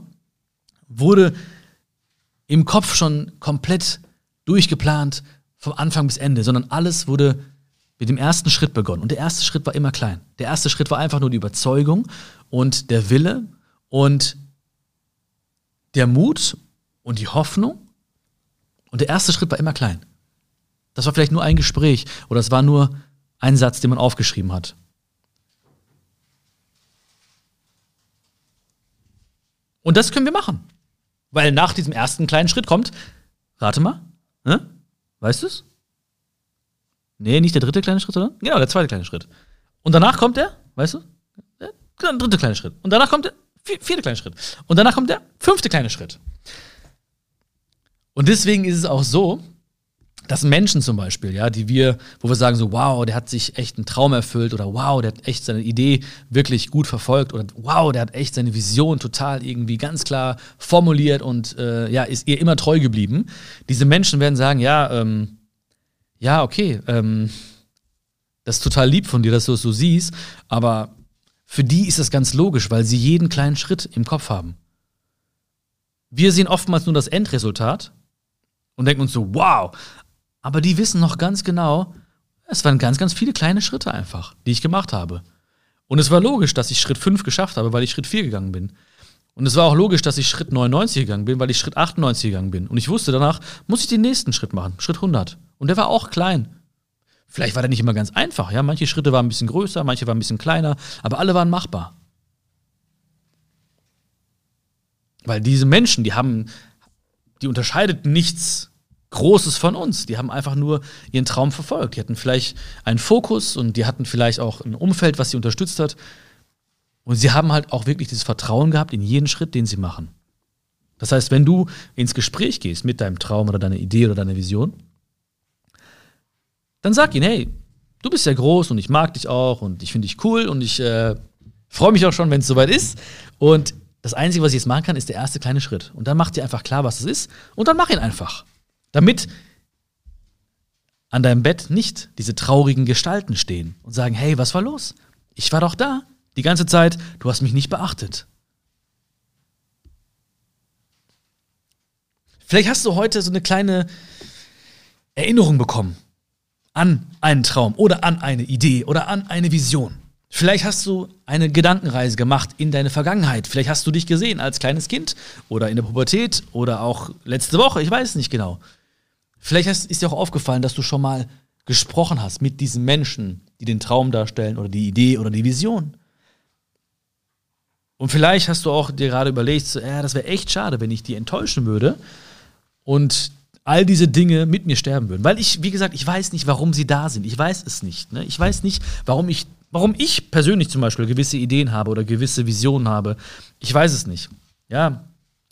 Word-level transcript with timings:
wurde 0.88 1.34
im 2.46 2.64
Kopf 2.64 2.96
schon 2.96 3.34
komplett 3.42 4.00
durchgeplant, 4.46 5.24
vom 5.58 5.74
Anfang 5.74 6.08
bis 6.08 6.16
Ende, 6.16 6.42
sondern 6.46 6.68
alles 6.70 7.10
wurde 7.10 7.44
mit 8.00 8.08
dem 8.08 8.16
ersten 8.16 8.50
Schritt 8.50 8.74
begonnen. 8.74 9.02
Und 9.02 9.12
der 9.12 9.18
erste 9.18 9.44
Schritt 9.44 9.66
war 9.66 9.76
immer 9.76 9.92
klein. 9.92 10.22
Der 10.40 10.48
erste 10.48 10.70
Schritt 10.70 10.90
war 10.90 10.98
einfach 10.98 11.20
nur 11.20 11.30
die 11.30 11.36
Überzeugung 11.36 12.08
und 12.50 12.92
der 12.92 13.10
Wille 13.10 13.46
und 13.90 14.38
der 15.96 16.08
Mut 16.08 16.56
und 17.04 17.20
die 17.20 17.28
Hoffnung. 17.28 17.90
Und 18.90 19.02
der 19.02 19.10
erste 19.10 19.34
Schritt 19.34 19.52
war 19.52 19.60
immer 19.60 19.74
klein. 19.74 20.06
Das 20.94 21.06
war 21.06 21.14
vielleicht 21.14 21.34
nur 21.34 21.44
ein 21.44 21.58
Gespräch 21.58 22.06
oder 22.30 22.40
es 22.40 22.52
war 22.52 22.62
nur 22.62 22.92
ein 23.40 23.58
Satz, 23.58 23.80
den 23.82 23.90
man 23.90 24.00
aufgeschrieben 24.00 24.52
hat. 24.52 24.76
Und 29.82 29.96
das 29.96 30.12
können 30.12 30.26
wir 30.26 30.34
machen. 30.34 30.68
Weil 31.32 31.52
nach 31.52 31.74
diesem 31.74 31.94
ersten 31.94 32.28
kleinen 32.28 32.50
Schritt 32.50 32.68
kommt, 32.68 32.92
rate 33.58 33.80
mal, 33.80 34.02
ne? 34.44 34.70
weißt 35.20 35.44
du 35.44 35.48
es? 35.48 35.64
Nee, 37.20 37.42
nicht 37.42 37.56
der 37.56 37.62
dritte 37.62 37.82
kleine 37.82 38.00
Schritt, 38.00 38.14
sondern 38.14 38.38
genau, 38.40 38.58
der 38.58 38.68
zweite 38.68 38.88
kleine 38.88 39.06
Schritt. 39.06 39.28
Und 39.84 39.94
danach 39.94 40.18
kommt 40.18 40.38
der, 40.38 40.58
weißt 40.76 40.96
du? 40.96 41.04
Der 41.60 42.14
dritte 42.14 42.38
kleine 42.38 42.56
Schritt. 42.56 42.74
Und 42.84 42.92
danach 42.92 43.10
kommt 43.10 43.26
der 43.26 43.34
vierte 43.64 44.02
kleine 44.02 44.18
Schritt. 44.18 44.36
Und 44.68 44.78
danach 44.78 44.94
kommt 44.94 45.10
der 45.10 45.22
fünfte 45.40 45.70
kleine 45.70 45.90
Schritt. 45.90 46.20
Und 48.14 48.28
deswegen 48.28 48.66
ist 48.66 48.78
es 48.78 48.86
auch 48.86 49.04
so, 49.04 49.44
dass 50.28 50.44
Menschen 50.44 50.82
zum 50.82 50.98
Beispiel, 50.98 51.34
ja, 51.34 51.50
die 51.50 51.68
wir, 51.68 51.98
wo 52.20 52.30
wir 52.30 52.36
sagen 52.36 52.56
so, 52.56 52.72
wow, 52.72 53.06
der 53.06 53.16
hat 53.16 53.30
sich 53.30 53.58
echt 53.58 53.78
einen 53.78 53.86
Traum 53.86 54.14
erfüllt 54.14 54.54
oder 54.54 54.74
wow, 54.74 55.02
der 55.02 55.12
hat 55.12 55.28
echt 55.28 55.46
seine 55.46 55.62
Idee 55.62 56.02
wirklich 56.30 56.70
gut 56.70 56.88
verfolgt 56.88 57.34
oder 57.34 57.46
wow, 57.56 57.92
der 57.92 58.02
hat 58.04 58.14
echt 58.14 58.36
seine 58.36 58.54
Vision 58.54 59.00
total 59.00 59.46
irgendwie 59.46 59.78
ganz 59.78 60.04
klar 60.04 60.38
formuliert 60.58 61.22
und 61.22 61.58
äh, 61.58 61.90
ja, 61.90 62.04
ist 62.04 62.28
ihr 62.28 62.40
immer 62.40 62.56
treu 62.56 62.80
geblieben. 62.80 63.28
Diese 63.70 63.86
Menschen 63.86 64.20
werden 64.20 64.36
sagen, 64.36 64.60
ja, 64.60 64.92
ähm, 64.92 65.38
ja, 66.20 66.44
okay, 66.44 66.80
ähm, 66.88 67.30
das 68.44 68.58
ist 68.58 68.64
total 68.64 68.90
lieb 68.90 69.08
von 69.08 69.24
dir, 69.24 69.32
dass 69.32 69.46
du 69.46 69.54
es 69.54 69.62
so 69.62 69.72
siehst, 69.72 70.14
aber 70.48 70.96
für 71.46 71.64
die 71.64 71.88
ist 71.88 72.00
das 72.00 72.12
ganz 72.12 72.34
logisch, 72.34 72.70
weil 72.70 72.84
sie 72.84 72.98
jeden 72.98 73.30
kleinen 73.30 73.56
Schritt 73.56 73.90
im 73.94 74.04
Kopf 74.04 74.30
haben. 74.30 74.56
Wir 76.10 76.32
sehen 76.32 76.48
oftmals 76.48 76.86
nur 76.86 76.94
das 76.94 77.08
Endresultat 77.08 77.92
und 78.76 78.86
denken 78.86 79.02
uns 79.02 79.12
so, 79.12 79.34
wow, 79.34 79.76
aber 80.42 80.62
die 80.62 80.78
wissen 80.78 81.00
noch 81.00 81.18
ganz 81.18 81.44
genau, 81.44 81.94
es 82.48 82.64
waren 82.64 82.78
ganz, 82.78 82.98
ganz 82.98 83.14
viele 83.14 83.34
kleine 83.34 83.62
Schritte 83.62 83.94
einfach, 83.94 84.34
die 84.46 84.52
ich 84.52 84.62
gemacht 84.62 84.94
habe. 84.94 85.24
Und 85.88 86.00
es 86.00 86.12
war 86.12 86.22
logisch, 86.22 86.54
dass 86.54 86.72
ich 86.72 86.80
Schritt 86.80 86.98
5 86.98 87.24
geschafft 87.24 87.58
habe, 87.58 87.74
weil 87.74 87.84
ich 87.84 87.92
Schritt 87.92 88.08
4 88.08 88.24
gegangen 88.24 88.52
bin. 88.52 88.74
Und 89.34 89.46
es 89.46 89.56
war 89.56 89.66
auch 89.66 89.76
logisch, 89.76 90.02
dass 90.02 90.18
ich 90.18 90.28
Schritt 90.28 90.52
99 90.52 91.04
gegangen 91.04 91.26
bin, 91.26 91.40
weil 91.40 91.52
ich 91.52 91.60
Schritt 91.60 91.78
98 91.78 92.32
gegangen 92.32 92.52
bin. 92.52 92.68
Und 92.68 92.78
ich 92.78 92.90
wusste, 92.90 93.12
danach 93.12 93.40
muss 93.68 93.82
ich 93.82 93.88
den 93.88 94.02
nächsten 94.02 94.34
Schritt 94.34 94.54
machen, 94.54 94.74
Schritt 94.80 94.98
100. 94.98 95.38
Und 95.60 95.68
der 95.68 95.78
war 95.78 95.88
auch 95.88 96.10
klein. 96.10 96.56
Vielleicht 97.28 97.56
war 97.56 97.62
der 97.62 97.70
nicht 97.70 97.80
immer 97.80 97.94
ganz 97.94 98.12
einfach, 98.12 98.52
ja. 98.52 98.64
Manche 98.64 98.88
Schritte 98.88 99.12
waren 99.12 99.26
ein 99.26 99.30
bisschen 99.30 99.48
größer, 99.48 99.84
manche 99.84 100.08
waren 100.08 100.18
ein 100.18 100.20
bisschen 100.20 100.38
kleiner, 100.38 100.76
aber 101.04 101.20
alle 101.20 101.34
waren 101.36 101.50
machbar. 101.50 102.00
Weil 105.24 105.42
diese 105.42 105.66
Menschen, 105.66 106.04
die 106.04 106.14
haben, 106.14 106.46
die 107.42 107.48
unterscheideten 107.48 108.14
nichts 108.14 108.72
Großes 109.10 109.58
von 109.58 109.76
uns. 109.76 110.06
Die 110.06 110.18
haben 110.18 110.30
einfach 110.30 110.56
nur 110.56 110.82
ihren 111.12 111.26
Traum 111.26 111.52
verfolgt. 111.52 111.96
Die 111.96 112.00
hatten 112.00 112.16
vielleicht 112.16 112.58
einen 112.84 113.00
Fokus 113.00 113.56
und 113.56 113.78
die 113.78 113.86
hatten 113.86 114.06
vielleicht 114.06 114.40
auch 114.40 114.62
ein 114.62 114.76
Umfeld, 114.76 115.18
was 115.18 115.32
sie 115.32 115.38
unterstützt 115.38 115.80
hat. 115.80 115.96
Und 117.04 117.16
sie 117.16 117.32
haben 117.32 117.54
halt 117.54 117.72
auch 117.72 117.86
wirklich 117.86 118.10
dieses 118.10 118.24
Vertrauen 118.24 118.72
gehabt 118.72 118.94
in 118.94 119.02
jeden 119.02 119.28
Schritt, 119.28 119.56
den 119.56 119.66
sie 119.66 119.78
machen. 119.78 120.10
Das 120.98 121.12
heißt, 121.12 121.32
wenn 121.32 121.46
du 121.46 121.68
ins 121.96 122.14
Gespräch 122.14 122.60
gehst 122.60 122.84
mit 122.84 123.00
deinem 123.00 123.20
Traum 123.20 123.48
oder 123.48 123.60
deiner 123.60 123.78
Idee 123.78 124.06
oder 124.06 124.16
deiner 124.16 124.36
Vision, 124.36 124.74
dann 126.82 126.94
sag 126.94 127.16
ihnen, 127.16 127.26
hey, 127.26 127.50
du 128.02 128.10
bist 128.10 128.26
ja 128.26 128.34
groß 128.34 128.72
und 128.72 128.78
ich 128.78 128.90
mag 128.90 129.14
dich 129.14 129.28
auch 129.28 129.62
und 129.62 129.84
ich 129.84 129.92
finde 129.92 130.08
dich 130.08 130.24
cool 130.24 130.48
und 130.48 130.62
ich 130.62 130.80
äh, 130.80 131.16
freue 131.70 131.92
mich 131.92 132.06
auch 132.06 132.14
schon, 132.14 132.30
wenn 132.30 132.42
es 132.42 132.48
soweit 132.48 132.70
ist. 132.70 133.00
Und 133.38 133.74
das 134.02 134.14
Einzige, 134.14 134.44
was 134.44 134.52
ich 134.52 134.60
jetzt 134.60 134.68
machen 134.68 134.84
kann, 134.84 134.96
ist 134.96 135.10
der 135.10 135.16
erste 135.16 135.40
kleine 135.40 135.62
Schritt. 135.62 135.92
Und 135.94 136.08
dann 136.08 136.18
mach 136.18 136.32
dir 136.32 136.44
einfach 136.44 136.64
klar, 136.64 136.84
was 136.84 137.00
es 137.00 137.06
ist 137.06 137.32
und 137.56 137.68
dann 137.68 137.78
mach 137.78 137.90
ihn 137.90 138.00
einfach. 138.00 138.46
Damit 138.92 139.28
an 141.10 141.24
deinem 141.24 141.44
Bett 141.44 141.70
nicht 141.70 142.10
diese 142.18 142.36
traurigen 142.36 142.86
Gestalten 142.86 143.36
stehen 143.36 143.76
und 143.84 143.94
sagen, 143.94 144.16
hey, 144.16 144.38
was 144.38 144.54
war 144.54 144.62
los? 144.62 144.96
Ich 145.36 145.52
war 145.52 145.62
doch 145.62 145.76
da. 145.76 146.04
Die 146.36 146.42
ganze 146.42 146.66
Zeit, 146.66 146.98
du 147.20 147.30
hast 147.30 147.42
mich 147.42 147.54
nicht 147.54 147.70
beachtet. 147.70 148.28
Vielleicht 152.46 152.70
hast 152.70 152.86
du 152.86 152.96
heute 152.96 153.22
so 153.22 153.30
eine 153.30 153.42
kleine 153.42 153.88
Erinnerung 155.16 155.58
bekommen 155.58 155.98
an 156.74 157.08
einen 157.22 157.44
Traum 157.44 157.74
oder 157.76 158.04
an 158.04 158.22
eine 158.22 158.44
Idee 158.44 158.86
oder 158.86 159.08
an 159.08 159.28
eine 159.28 159.52
Vision. 159.52 159.98
Vielleicht 160.30 160.64
hast 160.64 160.86
du 160.86 161.08
eine 161.26 161.50
Gedankenreise 161.50 162.16
gemacht 162.16 162.52
in 162.58 162.72
deine 162.72 162.90
Vergangenheit. 162.90 163.48
Vielleicht 163.48 163.70
hast 163.70 163.88
du 163.88 163.92
dich 163.92 164.06
gesehen 164.06 164.40
als 164.40 164.60
kleines 164.60 164.88
Kind 164.88 165.16
oder 165.50 165.70
in 165.70 165.76
der 165.76 165.84
Pubertät 165.84 166.44
oder 166.52 166.82
auch 166.82 167.10
letzte 167.24 167.58
Woche, 167.58 167.82
ich 167.82 167.90
weiß 167.90 168.16
nicht 168.16 168.30
genau. 168.30 168.60
Vielleicht 169.40 169.68
ist 169.68 170.02
dir 170.02 170.08
auch 170.08 170.18
aufgefallen, 170.18 170.62
dass 170.62 170.74
du 170.74 170.82
schon 170.82 171.02
mal 171.02 171.28
gesprochen 171.66 172.22
hast 172.22 172.42
mit 172.42 172.60
diesen 172.60 172.84
Menschen, 172.86 173.42
die 173.60 173.66
den 173.66 173.80
Traum 173.80 174.12
darstellen 174.12 174.58
oder 174.58 174.70
die 174.70 174.88
Idee 174.88 175.18
oder 175.18 175.30
die 175.30 175.44
Vision. 175.44 175.96
Und 177.98 178.10
vielleicht 178.10 178.48
hast 178.48 178.66
du 178.66 178.72
auch 178.72 178.92
dir 178.92 179.10
gerade 179.10 179.30
überlegt, 179.30 179.66
so, 179.66 179.80
ja, 179.80 180.02
das 180.02 180.14
wäre 180.14 180.26
echt 180.26 180.52
schade, 180.52 180.80
wenn 180.80 180.92
ich 180.92 181.04
die 181.04 181.16
enttäuschen 181.16 181.66
würde 181.66 181.98
und 182.84 183.32
all 183.64 183.86
diese 183.86 184.08
Dinge 184.08 184.46
mit 184.46 184.66
mir 184.66 184.78
sterben 184.78 185.10
würden. 185.10 185.24
Weil 185.24 185.40
ich, 185.40 185.62
wie 185.62 185.72
gesagt, 185.72 185.94
ich 185.94 186.06
weiß 186.08 186.32
nicht, 186.32 186.48
warum 186.48 186.74
sie 186.74 186.88
da 186.88 187.10
sind. 187.10 187.26
Ich 187.26 187.38
weiß 187.38 187.64
es 187.66 187.84
nicht. 187.84 188.14
Ne? 188.14 188.24
Ich 188.24 188.40
weiß 188.40 188.64
nicht, 188.64 188.82
warum 189.06 189.28
ich, 189.28 189.46
warum 189.72 189.94
ich 189.98 190.32
persönlich 190.32 190.70
zum 190.70 190.80
Beispiel 190.80 191.06
gewisse 191.06 191.36
Ideen 191.38 191.74
habe 191.74 191.92
oder 191.92 192.06
gewisse 192.06 192.46
Visionen 192.46 192.88
habe. 192.88 193.18
Ich 193.60 193.74
weiß 193.74 193.92
es 193.92 194.08
nicht. 194.08 194.30
Ja, 194.70 195.04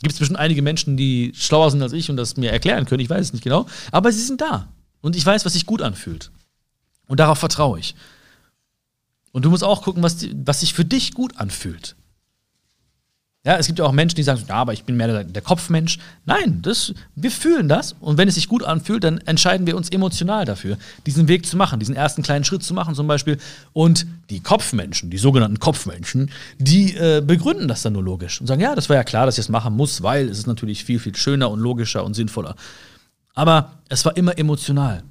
Gibt 0.06 0.14
es 0.14 0.20
bestimmt 0.20 0.38
einige 0.38 0.62
Menschen, 0.62 0.98
die 0.98 1.32
schlauer 1.36 1.72
sind 1.72 1.82
als 1.82 1.92
ich 1.92 2.12
und 2.12 2.18
das 2.18 2.38
mir 2.38 2.52
erklären 2.52 2.86
können, 2.86 3.00
ich 3.00 3.10
weiß 3.10 3.26
es 3.26 3.34
nicht 3.34 3.44
genau, 3.44 3.66
aber 3.92 4.12
sie 4.12 4.22
sind 4.22 4.40
da. 4.40 4.72
Und 5.02 5.16
ich 5.16 5.26
weiß, 5.26 5.46
was 5.46 5.54
sich 5.54 5.66
gut 5.66 5.82
anfühlt. 5.82 6.30
Und 7.08 7.20
darauf 7.20 7.40
vertraue 7.40 7.80
ich. 7.80 7.96
Und 9.32 9.46
du 9.46 9.50
musst 9.50 9.64
auch 9.64 9.82
gucken, 9.82 10.04
was, 10.04 10.28
was 10.46 10.60
sich 10.60 10.76
für 10.76 10.86
dich 10.86 11.16
gut 11.16 11.38
anfühlt. 11.38 11.96
Ja, 13.46 13.58
es 13.58 13.68
gibt 13.68 13.78
ja 13.78 13.86
auch 13.86 13.92
Menschen, 13.92 14.16
die 14.16 14.24
sagen, 14.24 14.44
ja, 14.50 14.56
aber 14.56 14.74
ich 14.74 14.86
bin 14.86 14.98
mehr 14.98 15.08
der, 15.08 15.24
der, 15.24 15.42
Kopfmensch. 15.44 16.00
Nein, 16.26 16.64
das, 16.64 16.96
wir 17.16 17.30
fühlen 17.30 17.70
das 17.70 17.96
und 18.00 18.18
wenn 18.18 18.28
es 18.28 18.34
sich 18.34 18.50
gut 18.50 18.64
anfühlt, 18.64 19.04
dann 19.04 19.20
entscheiden 19.20 19.68
wir 19.68 19.78
uns 19.78 19.90
emotional 19.90 20.46
dafür, 20.46 20.80
diesen 21.06 21.28
Weg 21.28 21.46
zu 21.46 21.56
machen, 21.56 21.80
diesen 21.80 21.96
ersten 21.96 22.24
kleinen 22.24 22.44
Schritt 22.44 22.64
zu 22.64 22.74
machen 22.74 22.96
zum 22.96 23.06
Beispiel. 23.06 23.38
Und 23.72 24.08
die 24.32 24.40
Kopfmenschen, 24.40 25.12
die 25.12 25.20
sogenannten 25.20 25.60
Kopfmenschen, 25.60 26.32
die 26.58 26.96
äh, 26.96 27.22
begründen 27.22 27.68
das 27.68 27.84
dann 27.84 27.94
nur 27.94 28.02
logisch 28.02 28.42
und 28.42 28.48
sagen, 28.48 28.62
ja, 28.62 28.74
das 28.74 28.90
war 28.90 28.96
ja 28.96 29.04
klar, 29.04 29.28
dass 29.28 29.38
ich 29.38 29.46
es 29.46 29.50
machen 29.50 29.76
muss, 29.76 30.02
weil 30.02 30.28
es 30.28 30.40
ist 30.40 30.48
natürlich 30.48 30.84
viel, 30.84 30.98
viel 30.98 31.16
schöner 31.16 31.52
und 31.52 31.60
logischer 31.60 32.04
und 32.04 32.16
sinnvoller. 32.16 32.56
Aber 33.36 33.74
es 33.90 34.04
war 34.06 34.18
immer 34.18 34.36
emotional. 34.40 35.04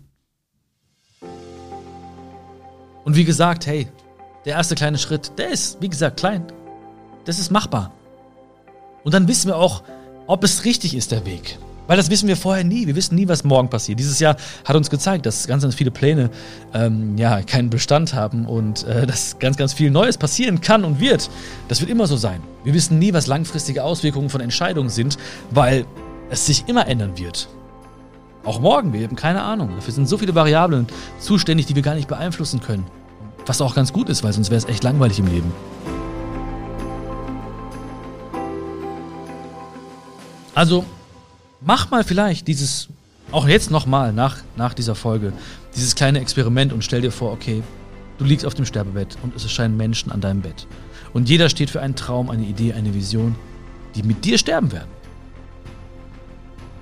Und 3.04 3.14
wie 3.14 3.24
gesagt, 3.24 3.66
hey, 3.66 3.86
der 4.44 4.54
erste 4.54 4.74
kleine 4.74 4.98
Schritt, 4.98 5.30
der 5.38 5.50
ist, 5.50 5.80
wie 5.80 5.88
gesagt, 5.88 6.16
klein. 6.16 6.44
Das 7.26 7.38
ist 7.38 7.52
machbar. 7.52 7.92
Und 9.04 9.14
dann 9.14 9.28
wissen 9.28 9.48
wir 9.48 9.56
auch, 9.56 9.82
ob 10.26 10.42
es 10.42 10.64
richtig 10.64 10.96
ist, 10.96 11.12
der 11.12 11.24
Weg. 11.26 11.58
Weil 11.86 11.98
das 11.98 12.08
wissen 12.10 12.28
wir 12.28 12.36
vorher 12.36 12.64
nie. 12.64 12.86
Wir 12.86 12.96
wissen 12.96 13.14
nie, 13.14 13.28
was 13.28 13.44
morgen 13.44 13.68
passiert. 13.68 13.98
Dieses 13.98 14.18
Jahr 14.18 14.36
hat 14.64 14.74
uns 14.74 14.88
gezeigt, 14.88 15.26
dass 15.26 15.46
ganz, 15.46 15.62
ganz 15.62 15.74
viele 15.74 15.90
Pläne 15.90 16.30
ähm, 16.72 17.16
ja, 17.18 17.42
keinen 17.42 17.68
Bestand 17.68 18.14
haben 18.14 18.46
und 18.46 18.84
äh, 18.84 19.06
dass 19.06 19.38
ganz, 19.38 19.56
ganz 19.58 19.74
viel 19.74 19.90
Neues 19.90 20.16
passieren 20.16 20.60
kann 20.62 20.84
und 20.84 20.98
wird. 20.98 21.28
Das 21.68 21.80
wird 21.80 21.90
immer 21.90 22.06
so 22.06 22.16
sein. 22.16 22.40
Wir 22.64 22.72
wissen 22.72 22.98
nie, 22.98 23.12
was 23.12 23.26
langfristige 23.26 23.84
Auswirkungen 23.84 24.30
von 24.30 24.40
Entscheidungen 24.40 24.88
sind, 24.88 25.18
weil 25.50 25.84
es 26.30 26.46
sich 26.46 26.64
immer 26.68 26.88
ändern 26.88 27.18
wird. 27.18 27.48
Auch 28.44 28.60
morgen, 28.60 28.92
wir 28.92 29.04
haben 29.04 29.16
keine 29.16 29.42
Ahnung. 29.42 29.70
Dafür 29.74 29.92
sind 29.92 30.08
so 30.08 30.18
viele 30.18 30.34
Variablen 30.34 30.86
zuständig, 31.18 31.66
die 31.66 31.74
wir 31.74 31.82
gar 31.82 31.94
nicht 31.94 32.08
beeinflussen 32.08 32.60
können. 32.60 32.86
Was 33.46 33.60
auch 33.60 33.74
ganz 33.74 33.92
gut 33.92 34.08
ist, 34.08 34.24
weil 34.24 34.32
sonst 34.32 34.50
wäre 34.50 34.58
es 34.58 34.64
echt 34.64 34.84
langweilig 34.84 35.18
im 35.18 35.26
Leben. 35.26 35.52
Also 40.54 40.84
mach 41.60 41.90
mal 41.90 42.04
vielleicht 42.04 42.46
dieses, 42.46 42.88
auch 43.32 43.48
jetzt 43.48 43.70
nochmal 43.70 44.12
nach, 44.12 44.38
nach 44.56 44.74
dieser 44.74 44.94
Folge, 44.94 45.32
dieses 45.74 45.94
kleine 45.94 46.20
Experiment 46.20 46.72
und 46.72 46.84
stell 46.84 47.00
dir 47.00 47.10
vor, 47.10 47.32
okay, 47.32 47.62
du 48.18 48.24
liegst 48.24 48.46
auf 48.46 48.54
dem 48.54 48.64
Sterbebett 48.64 49.16
und 49.22 49.34
es 49.34 49.42
erscheinen 49.42 49.76
Menschen 49.76 50.12
an 50.12 50.20
deinem 50.20 50.42
Bett. 50.42 50.66
Und 51.12 51.28
jeder 51.28 51.48
steht 51.48 51.70
für 51.70 51.80
einen 51.80 51.96
Traum, 51.96 52.30
eine 52.30 52.44
Idee, 52.44 52.72
eine 52.72 52.94
Vision, 52.94 53.34
die 53.94 54.02
mit 54.02 54.24
dir 54.24 54.38
sterben 54.38 54.72
werden. 54.72 54.88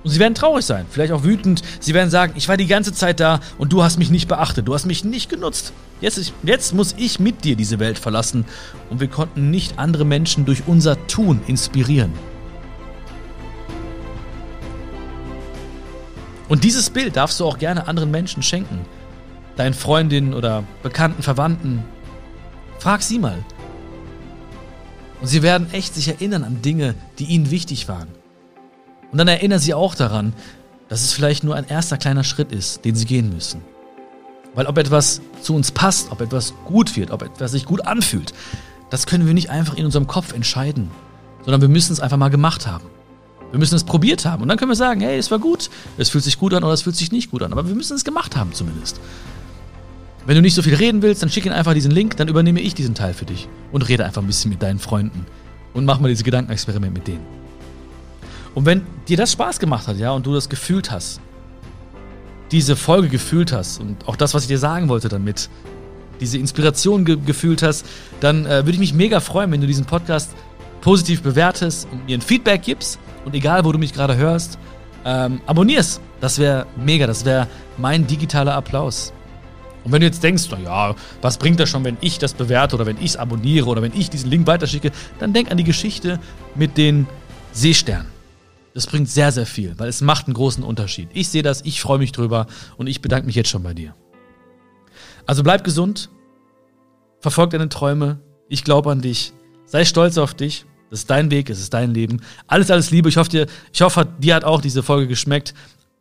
Und 0.03 0.09
sie 0.09 0.19
werden 0.19 0.35
traurig 0.35 0.65
sein, 0.65 0.85
vielleicht 0.89 1.13
auch 1.13 1.23
wütend. 1.23 1.61
Sie 1.79 1.93
werden 1.93 2.09
sagen, 2.09 2.33
ich 2.35 2.49
war 2.49 2.57
die 2.57 2.67
ganze 2.67 2.93
Zeit 2.93 3.21
da 3.21 3.39
und 3.57 3.71
du 3.71 3.83
hast 3.83 3.97
mich 3.97 4.09
nicht 4.09 4.27
beachtet, 4.27 4.67
du 4.67 4.73
hast 4.73 4.85
mich 4.85 5.05
nicht 5.05 5.29
genutzt. 5.29 5.71
Jetzt, 6.01 6.33
jetzt 6.43 6.73
muss 6.73 6.93
ich 6.97 7.19
mit 7.19 7.45
dir 7.45 7.55
diese 7.55 7.79
Welt 7.79 7.97
verlassen 7.97 8.43
und 8.89 8.99
wir 8.99 9.07
konnten 9.07 9.49
nicht 9.49 9.79
andere 9.79 10.03
Menschen 10.03 10.43
durch 10.43 10.63
unser 10.67 11.07
Tun 11.07 11.39
inspirieren. 11.47 12.11
Und 16.53 16.63
dieses 16.63 16.91
Bild 16.91 17.15
darfst 17.15 17.39
du 17.39 17.45
auch 17.45 17.57
gerne 17.57 17.87
anderen 17.87 18.11
Menschen 18.11 18.43
schenken. 18.43 18.85
Deinen 19.55 19.73
Freundinnen 19.73 20.35
oder 20.35 20.63
bekannten 20.83 21.23
Verwandten. 21.23 21.83
Frag 22.77 23.01
sie 23.01 23.17
mal. 23.17 23.39
Und 25.19 25.25
sie 25.25 25.41
werden 25.41 25.73
echt 25.73 25.95
sich 25.95 26.09
erinnern 26.09 26.43
an 26.43 26.61
Dinge, 26.61 26.93
die 27.17 27.23
ihnen 27.23 27.49
wichtig 27.49 27.87
waren. 27.87 28.07
Und 29.11 29.17
dann 29.17 29.27
erinnern 29.27 29.57
sie 29.57 29.73
auch 29.73 29.95
daran, 29.95 30.33
dass 30.89 31.01
es 31.01 31.11
vielleicht 31.11 31.43
nur 31.43 31.55
ein 31.55 31.67
erster 31.67 31.97
kleiner 31.97 32.23
Schritt 32.23 32.51
ist, 32.51 32.85
den 32.85 32.93
sie 32.93 33.05
gehen 33.05 33.33
müssen. 33.33 33.63
Weil 34.53 34.67
ob 34.67 34.77
etwas 34.77 35.21
zu 35.41 35.55
uns 35.55 35.71
passt, 35.71 36.11
ob 36.11 36.21
etwas 36.21 36.53
gut 36.65 36.95
wird, 36.95 37.09
ob 37.09 37.23
etwas 37.23 37.49
sich 37.53 37.65
gut 37.65 37.87
anfühlt, 37.87 38.31
das 38.91 39.07
können 39.07 39.25
wir 39.25 39.33
nicht 39.33 39.49
einfach 39.49 39.73
in 39.73 39.85
unserem 39.85 40.05
Kopf 40.05 40.33
entscheiden, 40.33 40.91
sondern 41.45 41.61
wir 41.61 41.69
müssen 41.69 41.93
es 41.93 41.99
einfach 41.99 42.17
mal 42.17 42.29
gemacht 42.29 42.67
haben. 42.67 42.85
Wir 43.53 43.59
müssen 43.59 43.75
es 43.75 43.83
probiert 43.83 44.25
haben. 44.25 44.41
Und 44.41 44.47
dann 44.47 44.57
können 44.57 44.71
wir 44.71 44.75
sagen, 44.75 45.01
hey, 45.01 45.15
es 45.15 45.29
war 45.29 45.37
gut, 45.37 45.69
es 45.99 46.09
fühlt 46.09 46.23
sich 46.23 46.39
gut 46.39 46.55
an 46.55 46.63
oder 46.63 46.73
es 46.73 46.81
fühlt 46.81 46.95
sich 46.95 47.11
nicht 47.11 47.29
gut 47.29 47.43
an. 47.43 47.51
Aber 47.51 47.67
wir 47.67 47.75
müssen 47.75 47.95
es 47.95 48.03
gemacht 48.03 48.35
haben 48.35 48.51
zumindest. 48.51 48.99
Wenn 50.25 50.35
du 50.35 50.41
nicht 50.41 50.55
so 50.55 50.63
viel 50.63 50.73
reden 50.73 51.03
willst, 51.03 51.21
dann 51.21 51.29
schick 51.29 51.45
ihnen 51.45 51.53
einfach 51.53 51.75
diesen 51.75 51.91
Link, 51.91 52.17
dann 52.17 52.29
übernehme 52.29 52.61
ich 52.61 52.73
diesen 52.73 52.95
Teil 52.95 53.13
für 53.13 53.25
dich. 53.25 53.47
Und 53.71 53.87
rede 53.87 54.05
einfach 54.05 54.23
ein 54.23 54.25
bisschen 54.25 54.49
mit 54.49 54.63
deinen 54.63 54.79
Freunden. 54.79 55.27
Und 55.75 55.85
mach 55.85 55.99
mal 55.99 56.07
dieses 56.07 56.23
Gedankenexperiment 56.23 56.95
mit 56.95 57.07
denen. 57.07 57.23
Und 58.55 58.65
wenn 58.65 58.87
dir 59.07 59.17
das 59.17 59.33
Spaß 59.33 59.59
gemacht 59.59 59.85
hat, 59.85 59.97
ja, 59.97 60.09
und 60.13 60.25
du 60.25 60.33
das 60.33 60.49
gefühlt 60.49 60.89
hast, 60.89 61.21
diese 62.51 62.75
Folge 62.75 63.07
gefühlt 63.07 63.53
hast 63.53 63.79
und 63.79 64.07
auch 64.07 64.15
das, 64.15 64.33
was 64.33 64.41
ich 64.43 64.47
dir 64.47 64.57
sagen 64.57 64.89
wollte 64.89 65.09
damit, 65.09 65.51
diese 66.19 66.39
Inspiration 66.39 67.05
ge 67.05 67.17
gefühlt 67.23 67.61
hast, 67.61 67.85
dann 68.19 68.47
äh, 68.47 68.65
würde 68.65 68.71
ich 68.71 68.79
mich 68.79 68.95
mega 68.95 69.19
freuen, 69.19 69.51
wenn 69.51 69.61
du 69.61 69.67
diesen 69.67 69.85
Podcast 69.85 70.31
positiv 70.81 71.21
bewertest 71.21 71.87
und 71.91 72.07
mir 72.07 72.17
ein 72.17 72.21
Feedback 72.21 72.63
gibst. 72.63 72.97
Und 73.25 73.33
egal, 73.35 73.65
wo 73.65 73.71
du 73.71 73.79
mich 73.79 73.93
gerade 73.93 74.15
hörst, 74.15 74.57
ähm, 75.05 75.41
abonnierst. 75.45 76.01
Das 76.21 76.39
wäre 76.39 76.65
mega. 76.75 77.07
Das 77.07 77.25
wäre 77.25 77.47
mein 77.77 78.07
digitaler 78.07 78.55
Applaus. 78.55 79.13
Und 79.83 79.91
wenn 79.91 79.99
du 79.99 80.05
jetzt 80.05 80.23
denkst, 80.23 80.49
naja, 80.49 80.95
was 81.21 81.37
bringt 81.37 81.59
das 81.59 81.69
schon, 81.69 81.83
wenn 81.83 81.97
ich 81.99 82.17
das 82.17 82.33
bewerte 82.33 82.75
oder 82.75 82.85
wenn 82.85 82.97
ich 82.97 83.11
es 83.11 83.17
abonniere 83.17 83.65
oder 83.67 83.81
wenn 83.81 83.91
ich 83.93 84.09
diesen 84.09 84.29
Link 84.29 84.47
weiterschicke, 84.47 84.91
dann 85.19 85.33
denk 85.33 85.51
an 85.51 85.57
die 85.57 85.65
Geschichte 85.65 86.19
mit 86.55 86.77
den 86.77 87.05
Seesternen. 87.51 88.07
Das 88.73 88.87
bringt 88.87 89.09
sehr, 89.09 89.31
sehr 89.31 89.45
viel, 89.45 89.77
weil 89.77 89.89
es 89.89 90.01
macht 90.01 90.27
einen 90.27 90.33
großen 90.33 90.63
Unterschied. 90.63 91.09
Ich 91.13 91.27
sehe 91.27 91.43
das, 91.43 91.61
ich 91.65 91.81
freue 91.81 91.99
mich 91.99 92.11
drüber 92.13 92.47
und 92.77 92.87
ich 92.87 93.01
bedanke 93.01 93.25
mich 93.25 93.35
jetzt 93.35 93.49
schon 93.49 93.61
bei 93.61 93.73
dir. 93.73 93.93
Also 95.25 95.43
bleib 95.43 95.63
gesund, 95.63 96.09
verfolg 97.19 97.51
deine 97.51 97.69
Träume, 97.69 98.19
ich 98.47 98.63
glaube 98.63 98.89
an 98.89 99.01
dich, 99.01 99.33
sei 99.65 99.85
stolz 99.85 100.17
auf 100.17 100.33
dich 100.33 100.65
das 100.93 100.99
ist 100.99 101.09
dein 101.09 101.31
Weg, 101.31 101.49
es 101.49 101.59
ist 101.59 101.73
dein 101.73 101.91
Leben. 101.91 102.21
Alles, 102.45 102.69
alles 102.69 102.91
Liebe. 102.91 103.09
Ich 103.09 103.17
hoffe, 103.17 103.31
dir, 103.31 103.47
ich 103.73 103.81
hoffe, 103.81 104.07
dir 104.19 104.35
hat 104.35 104.43
auch 104.43 104.61
diese 104.61 104.83
Folge 104.83 105.07
geschmeckt. 105.07 105.55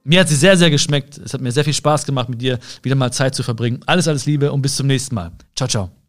Mir 0.05 0.21
hat 0.21 0.29
sie 0.29 0.37
sehr, 0.37 0.55
sehr 0.59 0.69
geschmeckt. 0.69 1.17
Es 1.17 1.33
hat 1.33 1.41
mir 1.41 1.51
sehr 1.51 1.65
viel 1.65 1.73
Spaß 1.73 2.05
gemacht, 2.05 2.29
mit 2.29 2.43
dir 2.43 2.59
wieder 2.83 2.95
mal 2.95 3.11
Zeit 3.11 3.35
zu 3.35 3.43
verbringen. 3.43 3.81
Alles, 3.87 4.07
alles 4.07 4.27
Liebe 4.27 4.53
und 4.53 4.61
bis 4.61 4.77
zum 4.77 4.89
nächsten 4.89 5.15
Mal. 5.15 5.33
Ciao, 5.57 5.67
ciao. 5.67 6.02